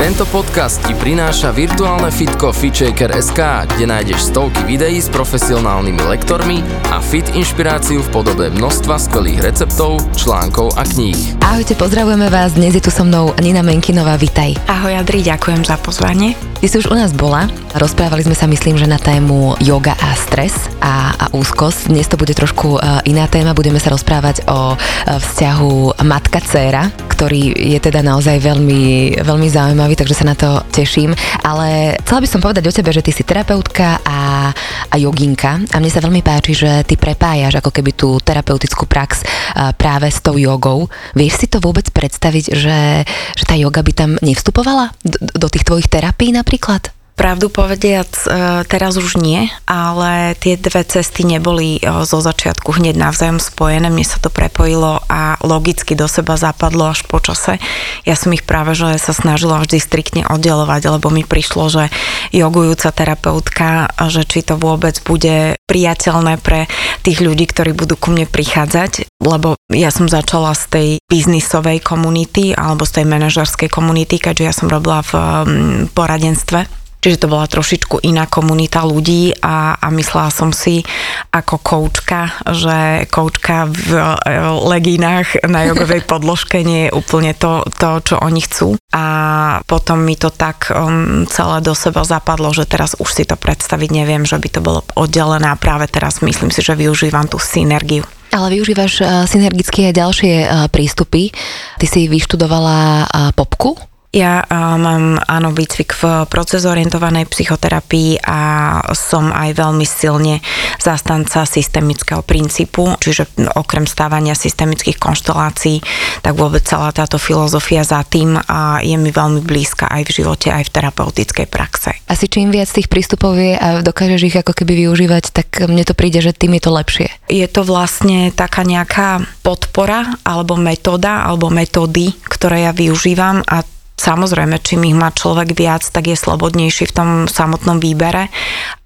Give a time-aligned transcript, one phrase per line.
[0.00, 3.36] Tento podcast ti prináša virtuálne fitko FitShaker.sk,
[3.68, 10.00] kde nájdeš stovky videí s profesionálnymi lektormi a fit inšpiráciu v podobe množstva skvelých receptov,
[10.16, 11.36] článkov a kníh.
[11.44, 14.56] Ahojte, pozdravujeme vás, dnes je tu so mnou Nina Menkinová, vitaj.
[14.72, 16.32] Ahoj Adri, ďakujem za pozvanie.
[16.60, 20.12] Ty si už u nás bola, rozprávali sme sa myslím, že na tému yoga a
[20.16, 21.88] stres a, a úzkosť.
[21.88, 27.52] Dnes to bude trošku uh, iná téma, budeme sa rozprávať o uh, vzťahu matka-céra, ktorý
[27.52, 31.14] je teda naozaj veľmi, veľmi zaujímavý, takže sa na to teším.
[31.42, 34.50] Ale chcela by som povedať o tebe, že ty si terapeutka a,
[34.90, 39.24] a joginka a mne sa veľmi páči, že ty prepájaš ako keby tú terapeutickú prax
[39.76, 40.86] práve s tou jogou.
[41.16, 42.80] Vieš si to vôbec predstaviť, že,
[43.34, 46.99] že tá joga by tam nevstupovala do, do tých tvojich terapií napríklad?
[47.20, 52.96] Pravdu povediac, e, teraz už nie, ale tie dve cesty neboli e, zo začiatku hneď
[52.96, 57.60] navzájom spojené, mne sa to prepojilo a logicky do seba zapadlo až po čase.
[58.08, 61.84] Ja som ich práve že sa snažila vždy striktne oddelovať, lebo mi prišlo, že
[62.32, 66.72] jogujúca terapeutka, že či to vôbec bude priateľné pre
[67.04, 72.56] tých ľudí, ktorí budú ku mne prichádzať, lebo ja som začala z tej biznisovej komunity
[72.56, 75.12] alebo z tej manažerskej komunity, keďže ja som robila v
[75.92, 80.84] poradenstve Čiže to bola trošičku iná komunita ľudí a, a myslela som si
[81.32, 84.36] ako koučka, že koučka v e,
[84.68, 88.76] legínach na jogovej podložke nie je úplne to, to čo oni chcú.
[88.92, 89.04] A
[89.64, 93.88] potom mi to tak um, celé do seba zapadlo, že teraz už si to predstaviť
[93.96, 98.04] neviem, že by to bolo oddelené a práve teraz myslím si, že využívam tú synergiu.
[98.30, 101.32] Ale využívaš uh, synergické aj ďalšie uh, prístupy.
[101.80, 108.40] Ty si vyštudovala popku, ja uh, mám áno výcvik v procesorientovanej psychoterapii a
[108.90, 110.42] som aj veľmi silne
[110.82, 115.78] zastanca systemického princípu, čiže okrem stávania systemických konštelácií,
[116.26, 120.50] tak vôbec celá táto filozofia za tým a je mi veľmi blízka aj v živote,
[120.50, 121.94] aj v terapeutickej praxe.
[122.10, 125.94] Asi čím viac tých prístupov je a dokážeš ich ako keby využívať, tak mne to
[125.94, 127.08] príde, že tým je to lepšie.
[127.30, 133.62] Je to vlastne taká nejaká podpora alebo metóda alebo metódy, ktoré ja využívam a
[134.00, 138.32] Samozrejme, čím ich má človek viac, tak je slobodnejší v tom samotnom výbere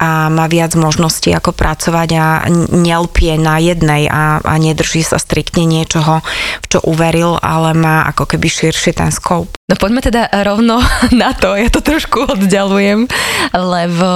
[0.02, 2.26] a má viac možností ako pracovať a
[2.75, 6.19] nelpie na jednej a, a nedrží sa striktne niečoho,
[6.58, 9.54] v čo uveril, ale má ako keby širší ten scope.
[9.70, 10.82] No poďme teda rovno
[11.14, 13.06] na to, ja to trošku oddialujem,
[13.54, 14.10] lebo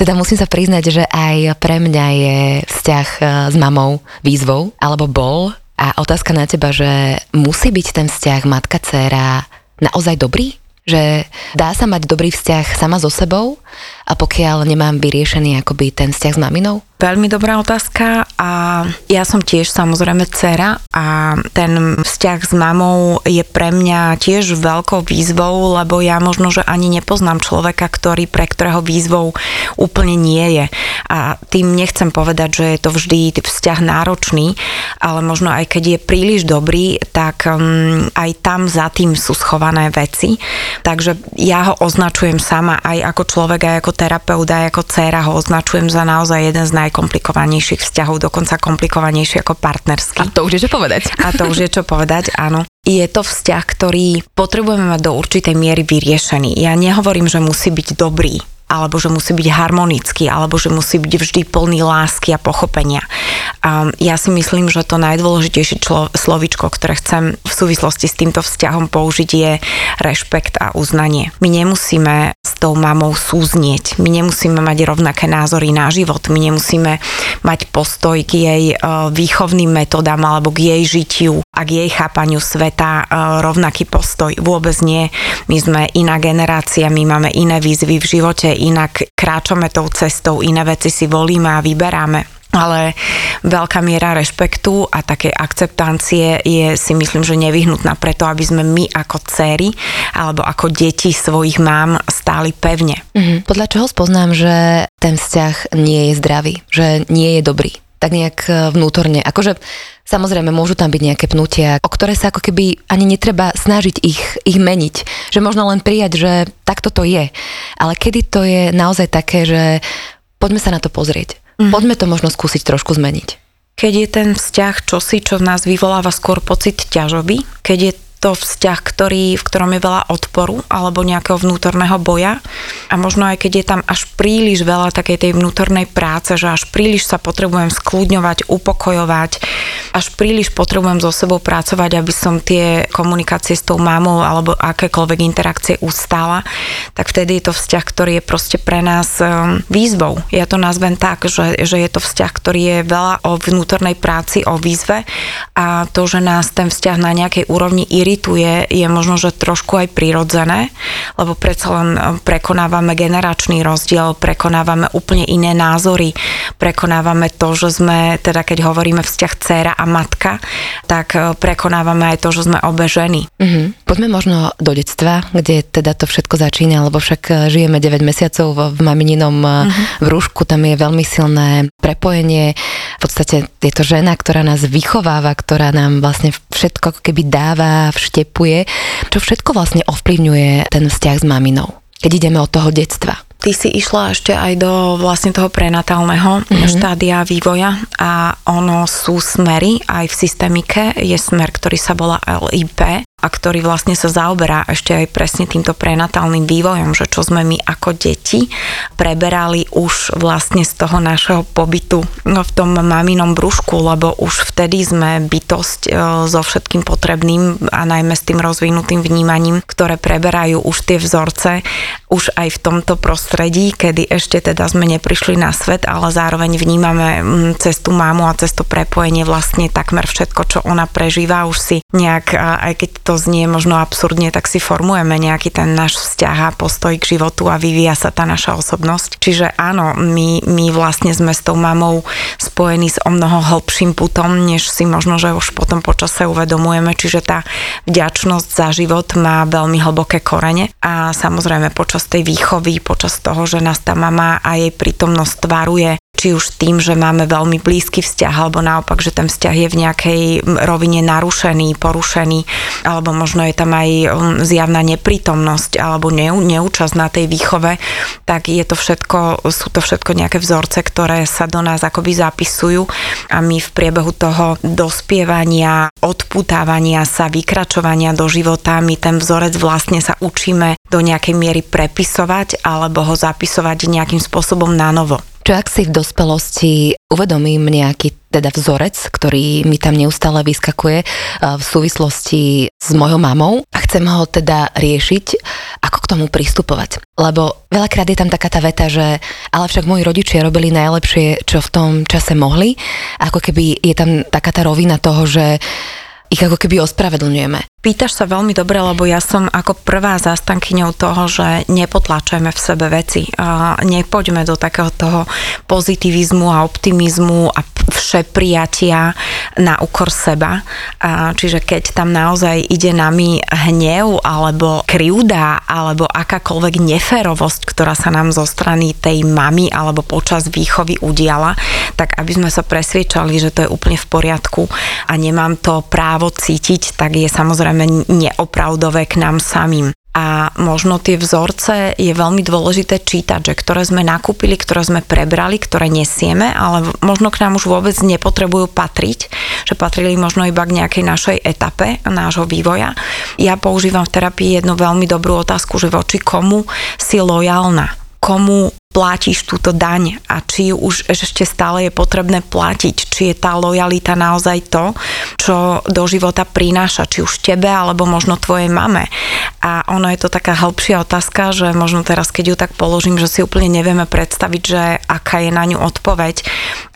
[0.00, 2.38] teda musím sa priznať, že aj pre mňa je
[2.72, 3.22] vzťah e,
[3.52, 9.42] s mamou výzvou, alebo bol, a otázka na teba, že musí byť ten vzťah matka-céra
[9.82, 10.54] naozaj dobrý?
[10.82, 13.61] Že dá sa mať dobrý vzťah sama so sebou
[14.06, 16.82] a pokiaľ nemám vyriešený akoby ten vzťah s maminou?
[17.02, 18.50] Veľmi dobrá otázka a
[19.10, 25.02] ja som tiež samozrejme dcera a ten vzťah s mamou je pre mňa tiež veľkou
[25.02, 29.34] výzvou, lebo ja možno, že ani nepoznám človeka, ktorý pre ktorého výzvou
[29.74, 30.66] úplne nie je.
[31.10, 34.54] A tým nechcem povedať, že je to vždy vzťah náročný,
[35.02, 39.90] ale možno aj keď je príliš dobrý, tak um, aj tam za tým sú schované
[39.90, 40.38] veci.
[40.86, 45.34] Takže ja ho označujem sama aj ako človek, aj ako terapeut, aj ako dcera ho
[45.34, 50.20] označujem za naozaj jeden z naj najkomplikovanejších vzťahov, dokonca komplikovanejší ako partnerský.
[50.20, 51.08] A to už je čo povedať.
[51.24, 52.68] A to už je čo povedať, áno.
[52.84, 56.60] Je to vzťah, ktorý potrebujeme mať do určitej miery vyriešený.
[56.60, 61.12] Ja nehovorím, že musí byť dobrý, alebo že musí byť harmonický, alebo že musí byť
[61.12, 63.04] vždy plný lásky a pochopenia.
[63.60, 68.40] A ja si myslím, že to najdôležitejšie člo, slovičko, ktoré chcem v súvislosti s týmto
[68.40, 69.52] vzťahom použiť je
[70.00, 71.36] rešpekt a uznanie.
[71.44, 76.96] My nemusíme s tou mamou súznieť, my nemusíme mať rovnaké názory na život, my nemusíme
[77.44, 78.76] mať postoj k jej e,
[79.12, 83.04] výchovným metodám alebo k jej žitiu a k jej chápaniu sveta e,
[83.44, 84.32] rovnaký postoj.
[84.40, 85.12] Vôbec nie.
[85.50, 90.62] My sme iná generácia, my máme iné výzvy v živote, inak kráčame tou cestou, iné
[90.62, 92.92] veci si volíme a vyberáme ale
[93.48, 98.92] veľká miera rešpektu a také akceptancie je si myslím, že nevyhnutná preto, aby sme my
[98.92, 99.72] ako céry
[100.12, 103.00] alebo ako deti svojich mám stáli pevne.
[103.16, 103.48] Mm-hmm.
[103.48, 107.72] Podľa čoho spoznám, že ten vzťah nie je zdravý, že nie je dobrý?
[108.02, 109.22] Tak nejak e, vnútorne.
[109.22, 109.62] Akože
[110.02, 114.20] Samozrejme, môžu tam byť nejaké pnutia, o ktoré sa ako keby ani netreba snažiť ich,
[114.44, 115.08] ich meniť.
[115.30, 116.32] Že možno len prijať, že
[116.66, 117.30] takto to je.
[117.78, 119.78] Ale kedy to je naozaj také, že
[120.42, 121.38] poďme sa na to pozrieť.
[121.56, 121.70] Mm.
[121.70, 123.38] Poďme to možno skúsiť trošku zmeniť.
[123.78, 127.92] Keď je ten vzťah čosi, čo v nás vyvoláva skôr pocit ťažoby, keď je
[128.22, 132.38] to vzťah, ktorý, v ktorom je veľa odporu alebo nejakého vnútorného boja
[132.86, 136.70] a možno aj keď je tam až príliš veľa takej tej vnútornej práce, že až
[136.70, 139.42] príliš sa potrebujem skľudňovať, upokojovať,
[139.90, 145.18] až príliš potrebujem so sebou pracovať, aby som tie komunikácie s tou mamou alebo akékoľvek
[145.26, 146.46] interakcie ustála,
[146.94, 150.22] tak vtedy je to vzťah, ktorý je proste pre nás um, výzvou.
[150.30, 154.46] Ja to nazvem tak, že, že je to vzťah, ktorý je veľa o vnútornej práci,
[154.46, 155.02] o výzve
[155.58, 159.88] a to, že nás ten vzťah na nejakej úrovni irituje, je možno, že trošku aj
[159.96, 160.68] prirodzené,
[161.16, 166.12] lebo predsa len um, prekonávame generačný rozdiel, prekonávame úplne iné názory,
[166.60, 170.44] prekonávame to, že sme, teda keď hovoríme vzťah dcéra a matka,
[170.84, 173.24] tak uh, prekonávame aj to, že sme obe ženy.
[173.40, 173.88] Mm-hmm.
[173.88, 178.76] Poďme možno do detstva, kde teda to všetko začína, lebo však uh, žijeme 9 mesiacov
[178.76, 180.04] v, mamininom mm-hmm.
[180.04, 182.52] vrúšku, tam je veľmi silné prepojenie.
[182.52, 188.66] V podstate je to žena, ktorá nás vychováva, ktorá nám vlastne všetko keby dáva, vštepuje.
[189.14, 193.22] Čo všetko vlastne ovplyvňuje ten vzťah s maminou, keď ideme od toho detstva?
[193.42, 196.70] Ty si išla ešte aj do vlastne toho prenatálneho mm-hmm.
[196.70, 200.82] štádia vývoja a ono sú smery aj v systémike.
[201.02, 205.78] Je smer, ktorý sa volá LIP a ktorý vlastne sa zaoberá ešte aj presne týmto
[205.78, 208.50] prenatálnym vývojom, že čo sme my ako deti
[208.98, 215.22] preberali už vlastne z toho našeho pobytu v tom maminom brúšku, lebo už vtedy sme
[215.22, 215.90] bytosť e,
[216.26, 221.62] so všetkým potrebným a najmä s tým rozvinutým vnímaním, ktoré preberajú už tie vzorce
[222.12, 227.08] už aj v tomto prostredí, kedy ešte teda sme neprišli na svet, ale zároveň vnímame
[227.56, 231.76] cez tú mámu a cez to prepojenie vlastne takmer všetko, čo ona prežíva, už si
[231.96, 236.36] nejak, aj keď to to znie možno absurdne, tak si formujeme nejaký ten náš vzťah
[236.48, 239.20] a postoj k životu a vyvíja sa tá naša osobnosť.
[239.20, 242.00] Čiže áno, my, my vlastne sme s tou mamou
[242.40, 247.20] spojení s o mnoho hlbším putom, než si možno, že už potom počase uvedomujeme, čiže
[247.20, 247.44] tá
[247.84, 250.72] vďačnosť za život má veľmi hlboké korene.
[250.80, 255.90] A samozrejme počas tej výchovy, počas toho, že nás tá mama a jej prítomnosť tvaruje
[256.22, 259.78] či už tým, že máme veľmi blízky vzťah, alebo naopak, že ten vzťah je v
[259.82, 260.22] nejakej
[260.70, 262.46] rovine narušený, porušený,
[262.86, 263.90] alebo možno je tam aj
[264.46, 267.74] zjavná neprítomnosť alebo neúčasť na tej výchove,
[268.22, 272.86] tak je to všetko, sú to všetko nejaké vzorce, ktoré sa do nás akoby zapisujú
[273.26, 279.98] a my v priebehu toho dospievania, odputávania sa, vykračovania do života, my ten vzorec vlastne
[279.98, 285.31] sa učíme do nejakej miery prepisovať alebo ho zapisovať nejakým spôsobom na novo.
[285.42, 291.04] Čo ak si v dospelosti uvedomím nejaký teda vzorec, ktorý mi tam neustále vyskakuje
[291.42, 295.26] v súvislosti s mojou mamou a chcem ho teda riešiť,
[295.84, 297.04] ako k tomu pristupovať.
[297.20, 299.20] Lebo veľakrát je tam taká tá veta, že
[299.52, 302.72] ale však moji rodičia robili najlepšie, čo v tom čase mohli.
[303.20, 305.60] Ako keby je tam taká tá rovina toho, že
[306.32, 307.60] ich ako keby ospravedlňujeme.
[307.84, 312.86] Pýtaš sa veľmi dobre, lebo ja som ako prvá zastankyňou toho, že nepotlačujeme v sebe
[312.88, 313.28] veci.
[313.36, 315.28] A nepoďme do takého toho
[315.68, 319.16] pozitivizmu a optimizmu a všeprijatia
[319.58, 320.60] na úkor seba.
[321.00, 328.12] A čiže keď tam naozaj ide nami hnev alebo krivda alebo akákoľvek neférovosť, ktorá sa
[328.12, 331.56] nám zo strany tej mamy alebo počas výchovy udiala,
[331.96, 334.68] tak aby sme sa presviečali, že to je úplne v poriadku
[335.08, 339.94] a nemám to právo cítiť, tak je samozrejme neopravdové k nám samým.
[340.12, 345.56] A možno tie vzorce je veľmi dôležité čítať, že ktoré sme nakúpili, ktoré sme prebrali,
[345.56, 349.32] ktoré nesieme, ale možno k nám už vôbec nepotrebujú patriť,
[349.64, 352.92] že patrili možno iba k nejakej našej etape nášho vývoja.
[353.40, 356.68] Ja používam v terapii jednu veľmi dobrú otázku, že voči komu
[357.00, 363.32] si lojálna komu platíš túto daň a či už ešte stále je potrebné platiť, či
[363.32, 364.92] je tá lojalita naozaj to,
[365.40, 369.08] čo do života prináša, či už tebe alebo možno tvojej mame.
[369.64, 373.30] A ono je to taká hĺbšia otázka, že možno teraz, keď ju tak položím, že
[373.30, 376.44] si úplne nevieme predstaviť, že aká je na ňu odpoveď,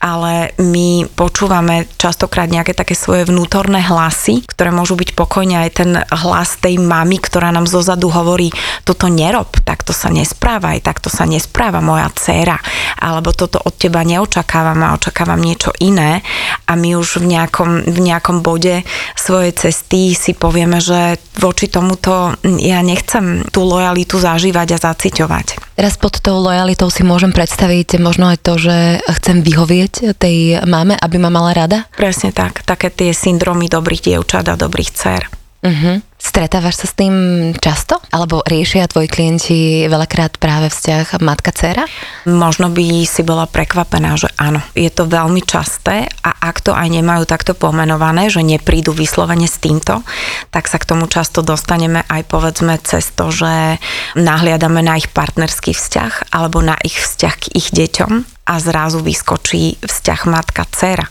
[0.03, 5.91] ale my počúvame častokrát nejaké také svoje vnútorné hlasy, ktoré môžu byť pokojne aj ten
[5.97, 8.53] hlas tej mamy, ktorá nám zozadu hovorí,
[8.85, 12.59] toto nerob, takto sa nesprávaj, takto sa nespráva moja dcéra,
[12.99, 16.27] alebo toto od teba neočakávam a očakávam niečo iné
[16.67, 18.83] a my už v nejakom, v nejakom bode
[19.15, 25.79] svojej cesty si povieme, že voči tomuto ja nechcem tú lojalitu zažívať a zaciťovať.
[25.79, 28.77] Teraz pod tou lojalitou si môžem predstaviť možno aj to, že
[29.23, 31.85] chcem vyhovieť tej máme, aby ma mala rada?
[31.95, 32.65] Presne tak.
[32.65, 35.29] Také tie syndromy dobrých dievčat a dobrých dcer.
[35.67, 36.01] Uh-huh.
[36.17, 37.15] Stretávaš sa s tým
[37.61, 38.01] často?
[38.09, 41.85] Alebo riešia tvoji klienti veľakrát práve vzťah matka-dcera?
[42.25, 44.65] Možno by si bola prekvapená, že áno.
[44.73, 49.61] Je to veľmi časté a ak to aj nemajú takto pomenované, že neprídu vyslovene s
[49.61, 50.01] týmto,
[50.49, 53.77] tak sa k tomu často dostaneme aj povedzme cez to, že
[54.17, 59.83] nahliadame na ich partnerský vzťah alebo na ich vzťah k ich deťom a zrazu vyskočí
[59.83, 61.03] vzťah matka-dcera.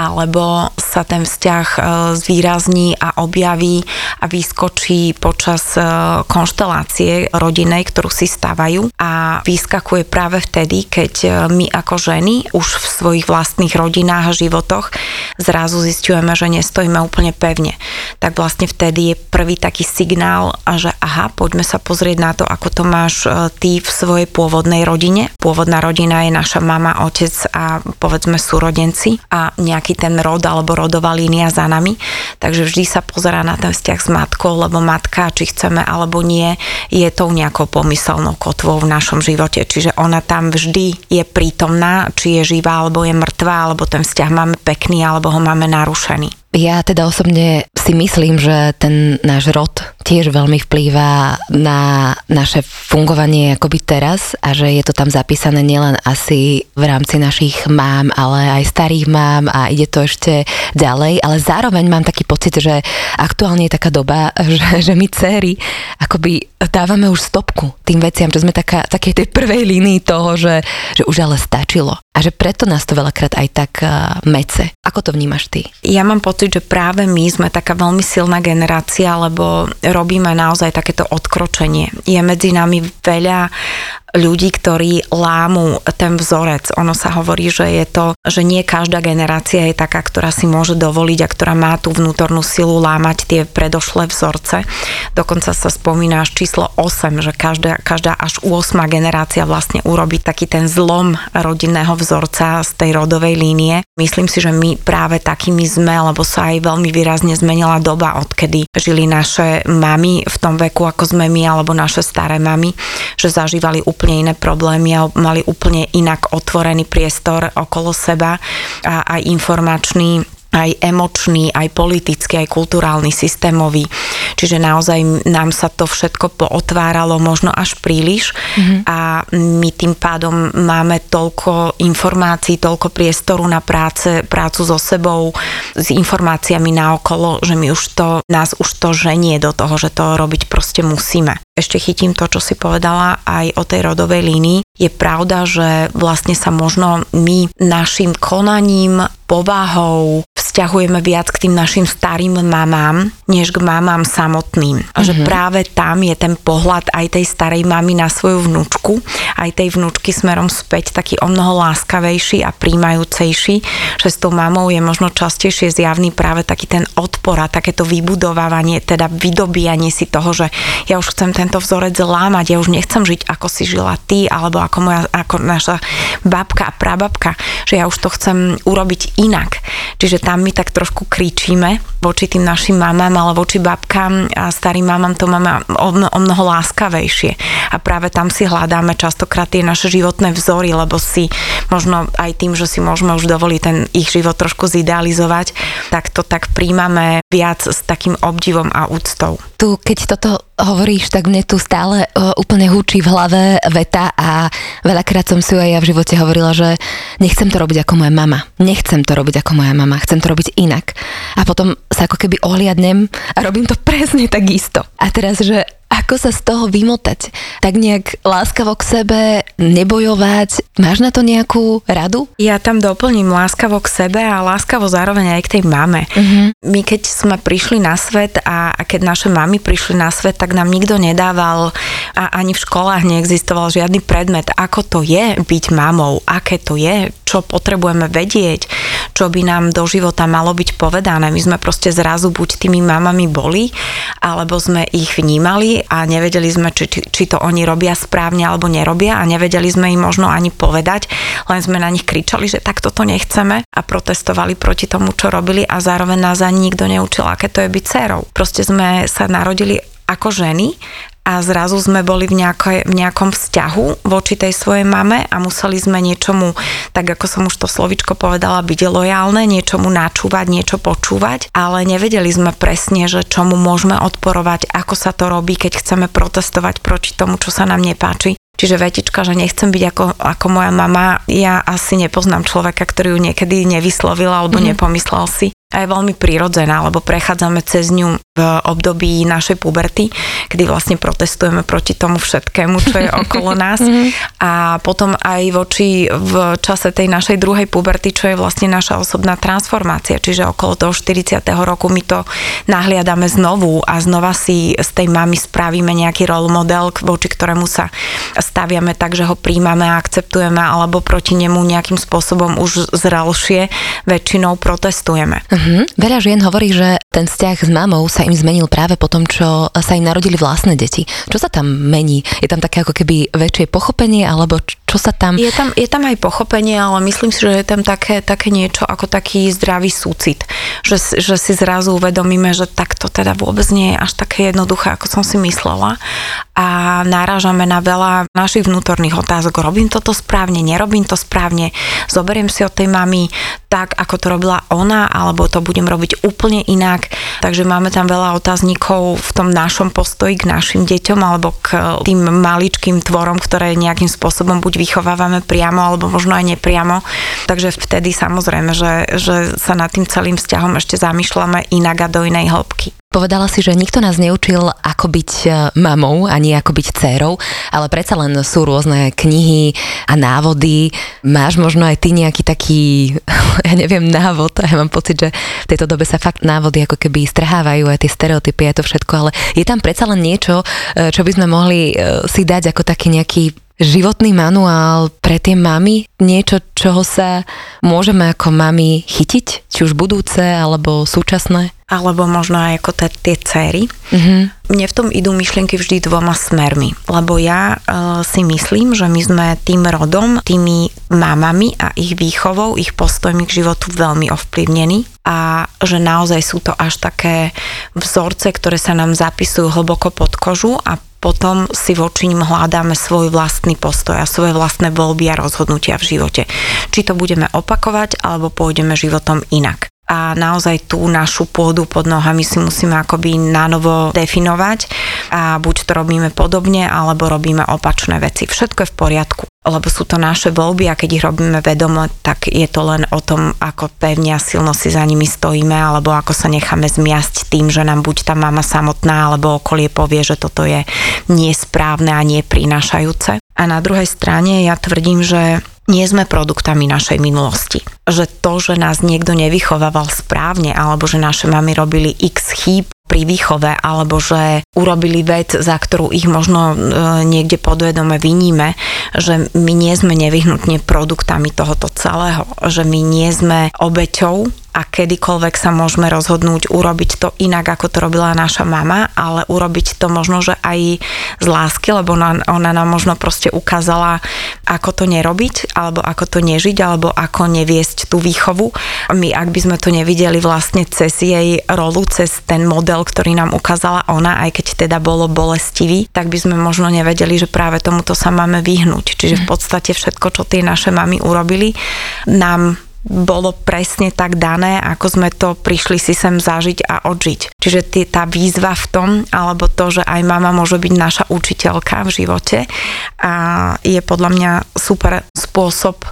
[0.00, 1.80] Alebo sa ten vzťah e,
[2.16, 3.84] zvýrazní a objaví
[4.18, 5.84] a vyskočí počas e,
[6.24, 12.80] konštelácie rodinej, ktorú si stavajú a vyskakuje práve vtedy, keď e, my ako ženy už
[12.80, 14.88] v svojich vlastných rodinách a životoch
[15.36, 17.76] zrazu zistujeme, že nestojíme úplne pevne.
[18.24, 22.68] Tak vlastne vtedy je prvý taký signál, že aha, poďme sa pozrieť na to, ako
[22.72, 23.28] to máš
[23.60, 25.28] ty v svojej pôvodnej rodine.
[25.36, 31.10] Pôvodná rodina je naša mama, otec a povedzme súrodenci a nejaký ten rod alebo rodová
[31.10, 31.98] línia za nami.
[32.38, 36.54] Takže vždy sa pozera na ten vzťah s matkou, lebo matka, či chceme alebo nie,
[36.94, 39.66] je tou nejakou pomyselnou kotvou v našom živote.
[39.66, 44.30] Čiže ona tam vždy je prítomná, či je živá alebo je mŕtvá, alebo ten vzťah
[44.30, 46.30] máme pekný alebo ho máme narušený.
[46.50, 53.58] Ja teda osobne si myslím, že ten náš rod tiež veľmi vplýva na naše fungovanie
[53.58, 58.62] akoby teraz a že je to tam zapísané nielen asi v rámci našich mám, ale
[58.62, 60.46] aj starých mám a ide to ešte
[60.78, 62.78] ďalej, ale zároveň mám taký pocit, že
[63.18, 65.58] aktuálne je taká doba, že, že my céry
[65.98, 70.62] akoby dávame už stopku tým veciam, že sme taká, takej tej prvej línii toho, že,
[70.94, 71.98] že už ale stačilo.
[72.10, 74.74] A že preto nás to veľakrát aj tak uh, mece.
[74.84, 75.64] Ako to vnímaš ty?
[75.80, 81.08] Ja mám pocit, že práve my sme taká veľmi silná generácia, lebo robíme naozaj takéto
[81.08, 81.88] odkročenie.
[82.04, 83.48] Je medzi nami veľa
[84.14, 86.74] ľudí, ktorí lámu ten vzorec.
[86.78, 90.74] Ono sa hovorí, že je to, že nie každá generácia je taká, ktorá si môže
[90.74, 94.66] dovoliť a ktorá má tú vnútornú silu lámať tie predošlé vzorce.
[95.14, 100.50] Dokonca sa spomína až číslo 8, že každá, každá až 8 generácia vlastne urobí taký
[100.50, 103.82] ten zlom rodinného vzorca z tej rodovej línie.
[103.98, 108.66] Myslím si, že my práve takými sme, lebo sa aj veľmi výrazne zmenila doba, odkedy
[108.74, 112.72] žili naše mamy v tom veku, ako sme my, alebo naše staré mamy,
[113.14, 118.40] že zažívali iné problémy a mali úplne inak otvorený priestor okolo seba
[118.86, 123.86] a aj informačný aj emočný, aj politický, aj kulturálny, systémový.
[124.34, 128.78] Čiže naozaj nám sa to všetko pootváralo možno až príliš mm-hmm.
[128.86, 135.30] a my tým pádom máme toľko informácií, toľko priestoru na práce, prácu so sebou,
[135.78, 139.94] s informáciami na okolo, že my už to, nás už to ženie do toho, že
[139.94, 141.38] to robiť proste musíme.
[141.60, 144.64] Ešte chytím to, čo si povedala aj o tej rodovej línii.
[144.80, 151.84] Je pravda, že vlastne sa možno my našim konaním, povahou, vzťahujeme viac k tým našim
[151.84, 154.80] starým mamám, než k mamám samotným.
[154.96, 155.28] A že mm-hmm.
[155.28, 159.04] práve tam je ten pohľad aj tej starej mamy na svoju vnúčku,
[159.36, 163.56] aj tej vnúčky smerom späť taký o mnoho láskavejší a príjmajúcejší,
[164.00, 168.82] že s tou mamou je možno častejšie zjavný práve taký ten odpor a takéto vybudovávanie,
[168.82, 170.46] teda vydobíjanie si toho, že
[170.90, 174.58] ja už chcem tento vzorec lámať, ja už nechcem žiť ako si žila ty, alebo
[174.58, 175.76] ako moja, ako naša
[176.26, 179.62] babka a prababka, že ja už to chcem urobiť inak.
[180.00, 184.88] Čiže tam my tak trošku kričíme voči tým našim mamám, ale voči babkám a starým
[184.88, 187.36] mamám to máme o mnoho láskavejšie.
[187.70, 191.28] A práve tam si hľadáme častokrát tie naše životné vzory, lebo si
[191.68, 195.52] možno aj tým, že si môžeme už dovoliť ten ich život trošku zidealizovať,
[195.92, 199.36] tak to tak príjmame viac s takým obdivom a úctou.
[199.60, 204.48] Tu, keď toto hovoríš, tak mne tu stále uh, úplne húči v hlave veta a
[204.84, 206.76] veľakrát som si ju aj ja v živote hovorila, že
[207.20, 208.44] nechcem to robiť ako moja mama.
[208.60, 209.96] Nechcem to robiť ako moja mama.
[210.00, 210.96] Chcem to robiť inak.
[211.36, 214.80] A potom sa ako keby ohliadnem a robím to presne tak isto.
[214.96, 217.34] A teraz, že ako sa z toho vymotať?
[217.58, 219.22] Tak nejak láskavo k sebe,
[219.58, 220.78] nebojovať.
[220.78, 222.30] Máš na to nejakú radu?
[222.38, 226.06] Ja tam doplním láskavo k sebe a láskavo zároveň aj k tej mame.
[226.14, 226.54] Uh-huh.
[226.62, 230.54] My keď sme prišli na svet a, a keď naše mamy prišli na svet, tak
[230.54, 231.74] nám nikto nedával
[232.14, 237.10] a ani v školách neexistoval žiadny predmet, ako to je byť mamou, aké to je,
[237.26, 238.66] čo potrebujeme vedieť,
[239.14, 241.34] čo by nám do života malo byť povedané.
[241.34, 243.70] My sme proste zrazu buď tými mamami boli,
[244.22, 248.70] alebo sme ich vnímali a nevedeli sme, či, či, či to oni robia správne alebo
[248.70, 251.10] nerobia a nevedeli sme im možno ani povedať,
[251.50, 255.62] len sme na nich kričali, že takto to nechceme a protestovali proti tomu, čo robili
[255.66, 258.22] a zároveň nás ani nikto neučil, aké to je byť dcerou.
[258.30, 259.78] Proste sme sa narodili
[260.10, 260.74] ako ženy
[261.24, 265.76] a zrazu sme boli v, nejakej, v nejakom vzťahu voči tej svojej mame a museli
[265.76, 266.56] sme niečomu,
[266.96, 272.28] tak ako som už to slovičko povedala, byť lojálne, niečomu načúvať, niečo počúvať, ale nevedeli
[272.32, 277.36] sme presne, že čomu môžeme odporovať, ako sa to robí, keď chceme protestovať proti tomu,
[277.36, 278.40] čo sa nám nepáči.
[278.60, 283.18] Čiže vetička, že nechcem byť ako, ako moja mama, ja asi nepoznám človeka, ktorý ju
[283.32, 284.76] niekedy nevyslovil alebo mm-hmm.
[284.76, 290.10] nepomyslel si a je veľmi prirodzená, lebo prechádzame cez ňu v období našej puberty,
[290.50, 294.10] kedy vlastne protestujeme proti tomu všetkému, čo je okolo nás mhm.
[294.42, 299.38] a potom aj voči v čase tej našej druhej puberty, čo je vlastne naša osobná
[299.38, 301.38] transformácia, čiže okolo toho 40.
[301.62, 302.26] roku my to
[302.66, 307.94] nahliadame znovu a znova si z tej mamy spravíme nejaký role model, voči ktorému sa
[308.34, 313.70] staviame tak, že ho príjmame a akceptujeme alebo proti nemu nejakým spôsobom už zrelšie
[314.10, 315.46] väčšinou protestujeme.
[315.60, 315.84] Uh-huh.
[316.00, 319.68] Veľa žien hovorí, že ten vzťah s mamou sa im zmenil práve po tom, čo
[319.68, 321.04] sa im narodili vlastné deti.
[321.28, 322.24] Čo sa tam mení?
[322.40, 324.56] Je tam také ako keby väčšie pochopenie, alebo
[324.90, 325.38] čo sa tam...
[325.38, 328.82] Je tam, je tam aj pochopenie, ale myslím si, že je tam také, také niečo
[328.82, 330.42] ako taký zdravý súcit.
[330.82, 335.06] Že, že si zrazu uvedomíme, že takto teda vôbec nie je až také jednoduché, ako
[335.06, 335.94] som si myslela.
[336.58, 339.62] A náražame na veľa našich vnútorných otázok.
[339.62, 341.70] Robím toto správne, nerobím to správne,
[342.10, 343.30] zoberiem si od tej mamy
[343.70, 347.06] tak, ako to robila ona, alebo to budem robiť úplne inak.
[347.38, 352.18] Takže máme tam veľa otáznikov v tom našom postoji k našim deťom alebo k tým
[352.18, 357.04] maličkým tvorom, ktoré nejakým spôsobom buď vychovávame priamo alebo možno aj nepriamo.
[357.44, 362.24] Takže vtedy samozrejme, že, že sa nad tým celým vzťahom ešte zamýšľame inak a do
[362.24, 362.96] inej hĺbky.
[363.10, 365.48] Povedala si, že nikto nás neučil, ako byť e,
[365.82, 367.42] mamou, ani ako byť dcérou,
[367.74, 369.74] ale predsa len sú rôzne knihy
[370.06, 370.94] a návody.
[371.26, 372.82] Máš možno aj ty nejaký taký,
[373.66, 374.62] ja neviem, návod.
[374.62, 378.14] Ja mám pocit, že v tejto dobe sa fakt návody ako keby strhávajú aj tie
[378.14, 380.62] stereotypy a to všetko, ale je tam predsa len niečo,
[380.94, 385.56] e, čo by sme mohli e, si dať ako taký nejaký životný manuál pre tie
[385.56, 387.48] mamy, niečo, čoho sa
[387.80, 391.72] môžeme ako mamy chytiť, či už budúce alebo súčasné?
[391.90, 393.82] alebo možno aj ako t- tie céry.
[394.14, 394.40] Mm-hmm.
[394.70, 397.76] Mne v tom idú myšlienky vždy dvoma smermi, lebo ja e,
[398.22, 403.66] si myslím, že my sme tým rodom, tými mamami a ich výchovou, ich postojmi k
[403.66, 407.50] životu veľmi ovplyvnení a že naozaj sú to až také
[407.98, 413.28] vzorce, ktoré sa nám zapisujú hlboko pod kožu a potom si voči ním hľadáme svoj
[413.28, 416.42] vlastný postoj a svoje vlastné voľby a rozhodnutia v živote.
[416.90, 422.42] Či to budeme opakovať, alebo pôjdeme životom inak a naozaj tú našu pôdu pod nohami
[422.42, 424.90] si musíme akoby nanovo definovať
[425.30, 428.50] a buď to robíme podobne, alebo robíme opačné veci.
[428.50, 432.48] Všetko je v poriadku lebo sú to naše voľby a keď ich robíme vedomo, tak
[432.48, 436.32] je to len o tom, ako pevne a silno si za nimi stojíme, alebo ako
[436.32, 440.64] sa necháme zmiasť tým, že nám buď tá mama samotná, alebo okolie povie, že toto
[440.64, 440.80] je
[441.28, 443.36] nesprávne a neprinášajúce.
[443.36, 447.82] A na druhej strane ja tvrdím, že nie sme produktami našej minulosti.
[448.06, 453.26] Že to, že nás niekto nevychovával správne, alebo že naše mamy robili x chýb pri
[453.26, 456.74] výchove, alebo že urobili vec, za ktorú ich možno e,
[457.26, 458.78] niekde podvedome vyníme,
[459.14, 465.54] že my nie sme nevyhnutne produktami tohoto celého, že my nie sme obeťou a kedykoľvek
[465.58, 470.38] sa môžeme rozhodnúť urobiť to inak, ako to robila naša mama, ale urobiť to možno,
[470.40, 471.02] že aj
[471.42, 474.22] z lásky, lebo ona, ona nám možno proste ukázala,
[474.66, 478.70] ako to nerobiť, alebo ako to nežiť, alebo ako neviesť tú výchovu.
[479.14, 483.50] My, ak by sme to nevideli vlastne cez jej rolu, cez ten model, ktorý nám
[483.56, 488.14] ukázala ona, aj keď teda bolo bolestivý, tak by sme možno nevedeli, že práve tomuto
[488.14, 489.18] sa máme vyhnúť.
[489.18, 491.74] Čiže v podstate všetko, čo tie naše mamy urobili,
[492.30, 497.56] nám bolo presne tak dané, ako sme to prišli si sem zažiť a odžiť.
[497.56, 502.04] Čiže tý, tá výzva v tom, alebo to, že aj mama môže byť naša učiteľka
[502.04, 502.58] v živote
[503.24, 503.32] a
[503.80, 506.04] je podľa mňa super spôsob,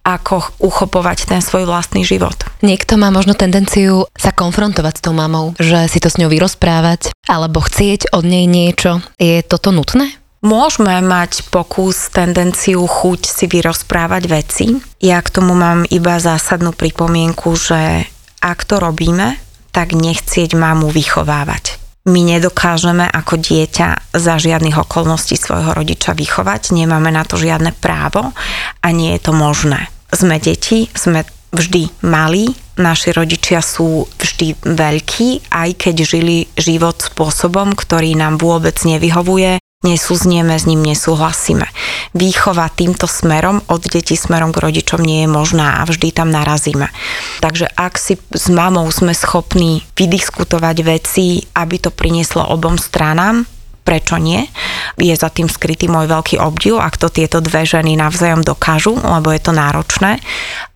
[0.00, 2.34] ako uchopovať ten svoj vlastný život.
[2.64, 7.12] Niekto má možno tendenciu sa konfrontovať s tou mamou, že si to s ňou vyrozprávať,
[7.28, 9.04] alebo chcieť od nej niečo.
[9.20, 10.19] Je toto nutné?
[10.40, 14.66] Môžeme mať pokus, tendenciu, chuť si vyrozprávať veci.
[14.96, 18.08] Ja k tomu mám iba zásadnú pripomienku, že
[18.40, 19.36] ak to robíme,
[19.68, 21.76] tak nechcieť mamu vychovávať.
[22.08, 28.32] My nedokážeme ako dieťa za žiadnych okolností svojho rodiča vychovať, nemáme na to žiadne právo
[28.80, 29.92] a nie je to možné.
[30.08, 32.48] Sme deti, sme vždy malí,
[32.80, 40.60] naši rodičia sú vždy veľkí, aj keď žili život spôsobom, ktorý nám vôbec nevyhovuje, nesúznieme
[40.60, 41.64] s ním, nesúhlasíme.
[42.12, 46.92] Výchova týmto smerom od detí smerom k rodičom nie je možná a vždy tam narazíme.
[47.40, 53.48] Takže ak si s mamou sme schopní vydiskutovať veci, aby to prinieslo obom stranám,
[53.82, 54.44] prečo nie.
[55.00, 59.32] Je za tým skrytý môj veľký obdiv, ak to tieto dve ženy navzájom dokážu, lebo
[59.32, 60.20] je to náročné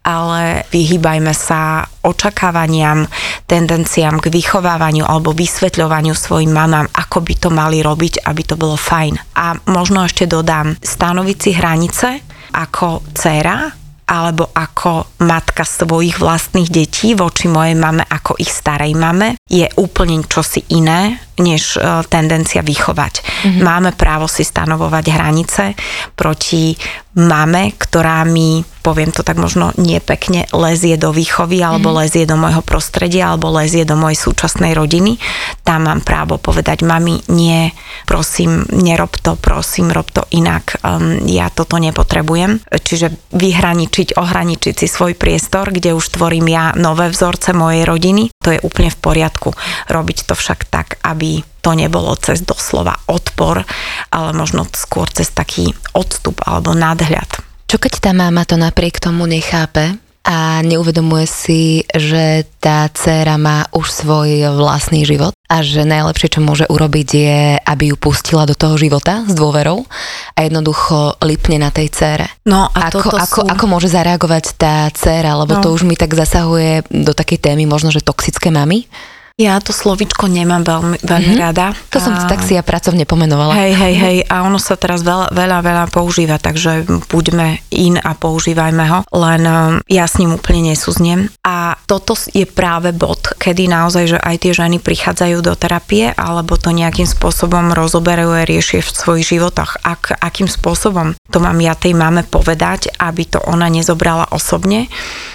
[0.05, 3.09] ale vyhýbajme sa očakávaniam,
[3.49, 8.77] tendenciám k vychovávaniu alebo vysvetľovaniu svojim mamám, ako by to mali robiť, aby to bolo
[8.77, 9.17] fajn.
[9.41, 12.09] A možno ešte dodám, stanoviť si hranice
[12.53, 13.73] ako dcéra
[14.05, 20.21] alebo ako matka svojich vlastných detí voči mojej mame ako ich starej mame je úplne
[20.29, 23.15] čosi iné, než e, tendencia vychovať.
[23.21, 23.63] Mm-hmm.
[23.63, 25.75] Máme právo si stanovovať hranice
[26.15, 26.79] proti
[27.15, 31.97] mame, ktorá mi poviem to tak možno nie pekne, lezie do výchovy alebo mm.
[32.05, 35.17] lezie do môjho prostredia alebo lezie do mojej súčasnej rodiny.
[35.65, 37.73] Tam mám právo povedať, mami, nie,
[38.05, 42.61] prosím, nerob to, prosím, rob to inak, um, ja toto nepotrebujem.
[42.69, 48.53] Čiže vyhraničiť, ohraničiť si svoj priestor, kde už tvorím ja nové vzorce mojej rodiny, to
[48.53, 49.57] je úplne v poriadku.
[49.89, 51.24] Robiť to však tak, aby
[51.65, 53.65] to nebolo cez doslova odpor,
[54.13, 57.41] ale možno skôr cez taký odstup alebo nadhľad.
[57.65, 63.69] Čo keď tá mama to napriek tomu nechápe a neuvedomuje si, že tá dcéra má
[63.77, 68.57] už svoj vlastný život a že najlepšie, čo môže urobiť je, aby ju pustila do
[68.57, 69.85] toho života s dôverou
[70.33, 72.27] a jednoducho lipne na tej cére.
[72.49, 73.49] No a ako, ako, sú...
[73.53, 75.63] ako môže zareagovať tá dcéra, lebo no.
[75.63, 78.89] to už mi tak zasahuje do takej témy možno, že toxické mamy,
[79.35, 81.43] ja to slovičko nemám veľmi, veľmi mm-hmm.
[81.43, 81.75] rada.
[81.91, 82.23] To som a...
[82.31, 83.59] tak si ja pracovne pomenovala.
[83.59, 84.17] Hej, hej, hej.
[84.31, 89.01] A ono sa teraz veľa, veľa, veľa používa, takže buďme in a používajme ho.
[89.11, 91.27] Len um, ja s ním úplne nesúzniem.
[91.43, 96.55] A toto je práve bod, kedy naozaj, že aj tie ženy prichádzajú do terapie, alebo
[96.55, 99.83] to nejakým spôsobom rozoberajú a riešia v svojich životoch.
[99.83, 104.87] Ak, akým spôsobom to mám ja tej mame povedať, aby to ona nezobrala osobne,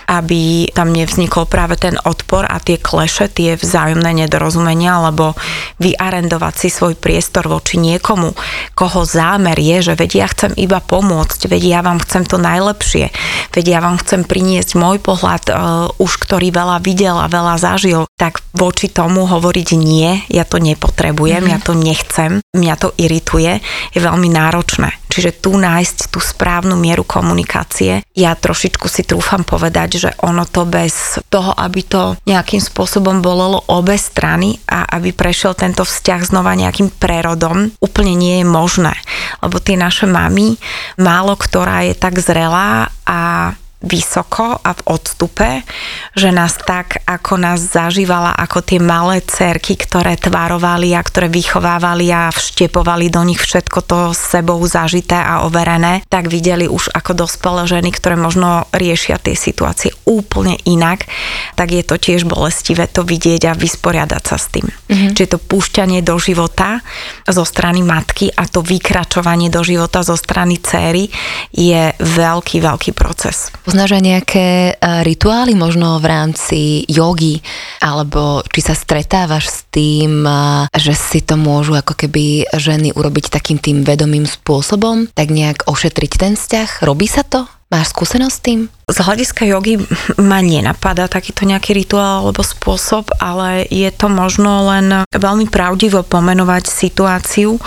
[0.08, 5.34] aby tam nevznikol práve ten odpor a tie kleše, tie vzájomné vzájomné nedorozumenia, alebo
[5.82, 8.38] vyarendovať si svoj priestor voči niekomu,
[8.78, 13.10] koho zámer je, že veď ja chcem iba pomôcť, veď ja vám chcem to najlepšie,
[13.49, 15.56] veď ja vám chcem priniesť môj pohľad, uh,
[15.97, 21.49] už ktorý veľa videl a veľa zažil, tak voči tomu hovoriť nie, ja to nepotrebujem,
[21.49, 21.56] mm-hmm.
[21.58, 23.58] ja to nechcem, mňa to irituje,
[23.89, 24.93] je veľmi náročné.
[25.10, 28.06] Čiže tu nájsť tú správnu mieru komunikácie.
[28.13, 33.65] Ja trošičku si trúfam povedať, že ono to bez toho, aby to nejakým spôsobom bolelo
[33.80, 38.94] obe strany a aby prešiel tento vzťah znova nejakým prerodom, úplne nie je možné.
[39.39, 40.60] Lebo tie naše mamy,
[41.00, 45.63] málo ktorá je tak zrelá a vysoko a v odstupe,
[46.12, 52.12] že nás tak, ako nás zažívala ako tie malé cerky, ktoré tvarovali a ktoré vychovávali
[52.12, 57.24] a vštepovali do nich všetko to s sebou zažité a overené, tak videli už ako
[57.24, 61.08] dospelé ženy, ktoré možno riešia tie situácie úplne inak,
[61.56, 64.68] tak je to tiež bolestivé to vidieť a vysporiadať sa s tým.
[64.68, 65.15] Mm-hmm.
[65.15, 66.84] Čiže to púšťanie do života
[67.24, 71.08] zo strany matky a to vykračovanie do života zo strany céry
[71.56, 73.48] je veľký, veľký proces.
[73.70, 74.72] Poznáš aj nejaké e,
[75.06, 77.38] rituály možno v rámci jogy,
[77.86, 83.30] alebo či sa stretávaš s tým, e, že si to môžu ako keby ženy urobiť
[83.30, 86.82] takým tým vedomým spôsobom, tak nejak ošetriť ten vzťah?
[86.82, 87.46] Robí sa to?
[87.70, 88.60] Máš skúsenosť s tým?
[88.90, 89.78] Z hľadiska jogy
[90.18, 96.66] ma nenapadá takýto nejaký rituál alebo spôsob, ale je to možno len veľmi pravdivo pomenovať
[96.66, 97.62] situáciu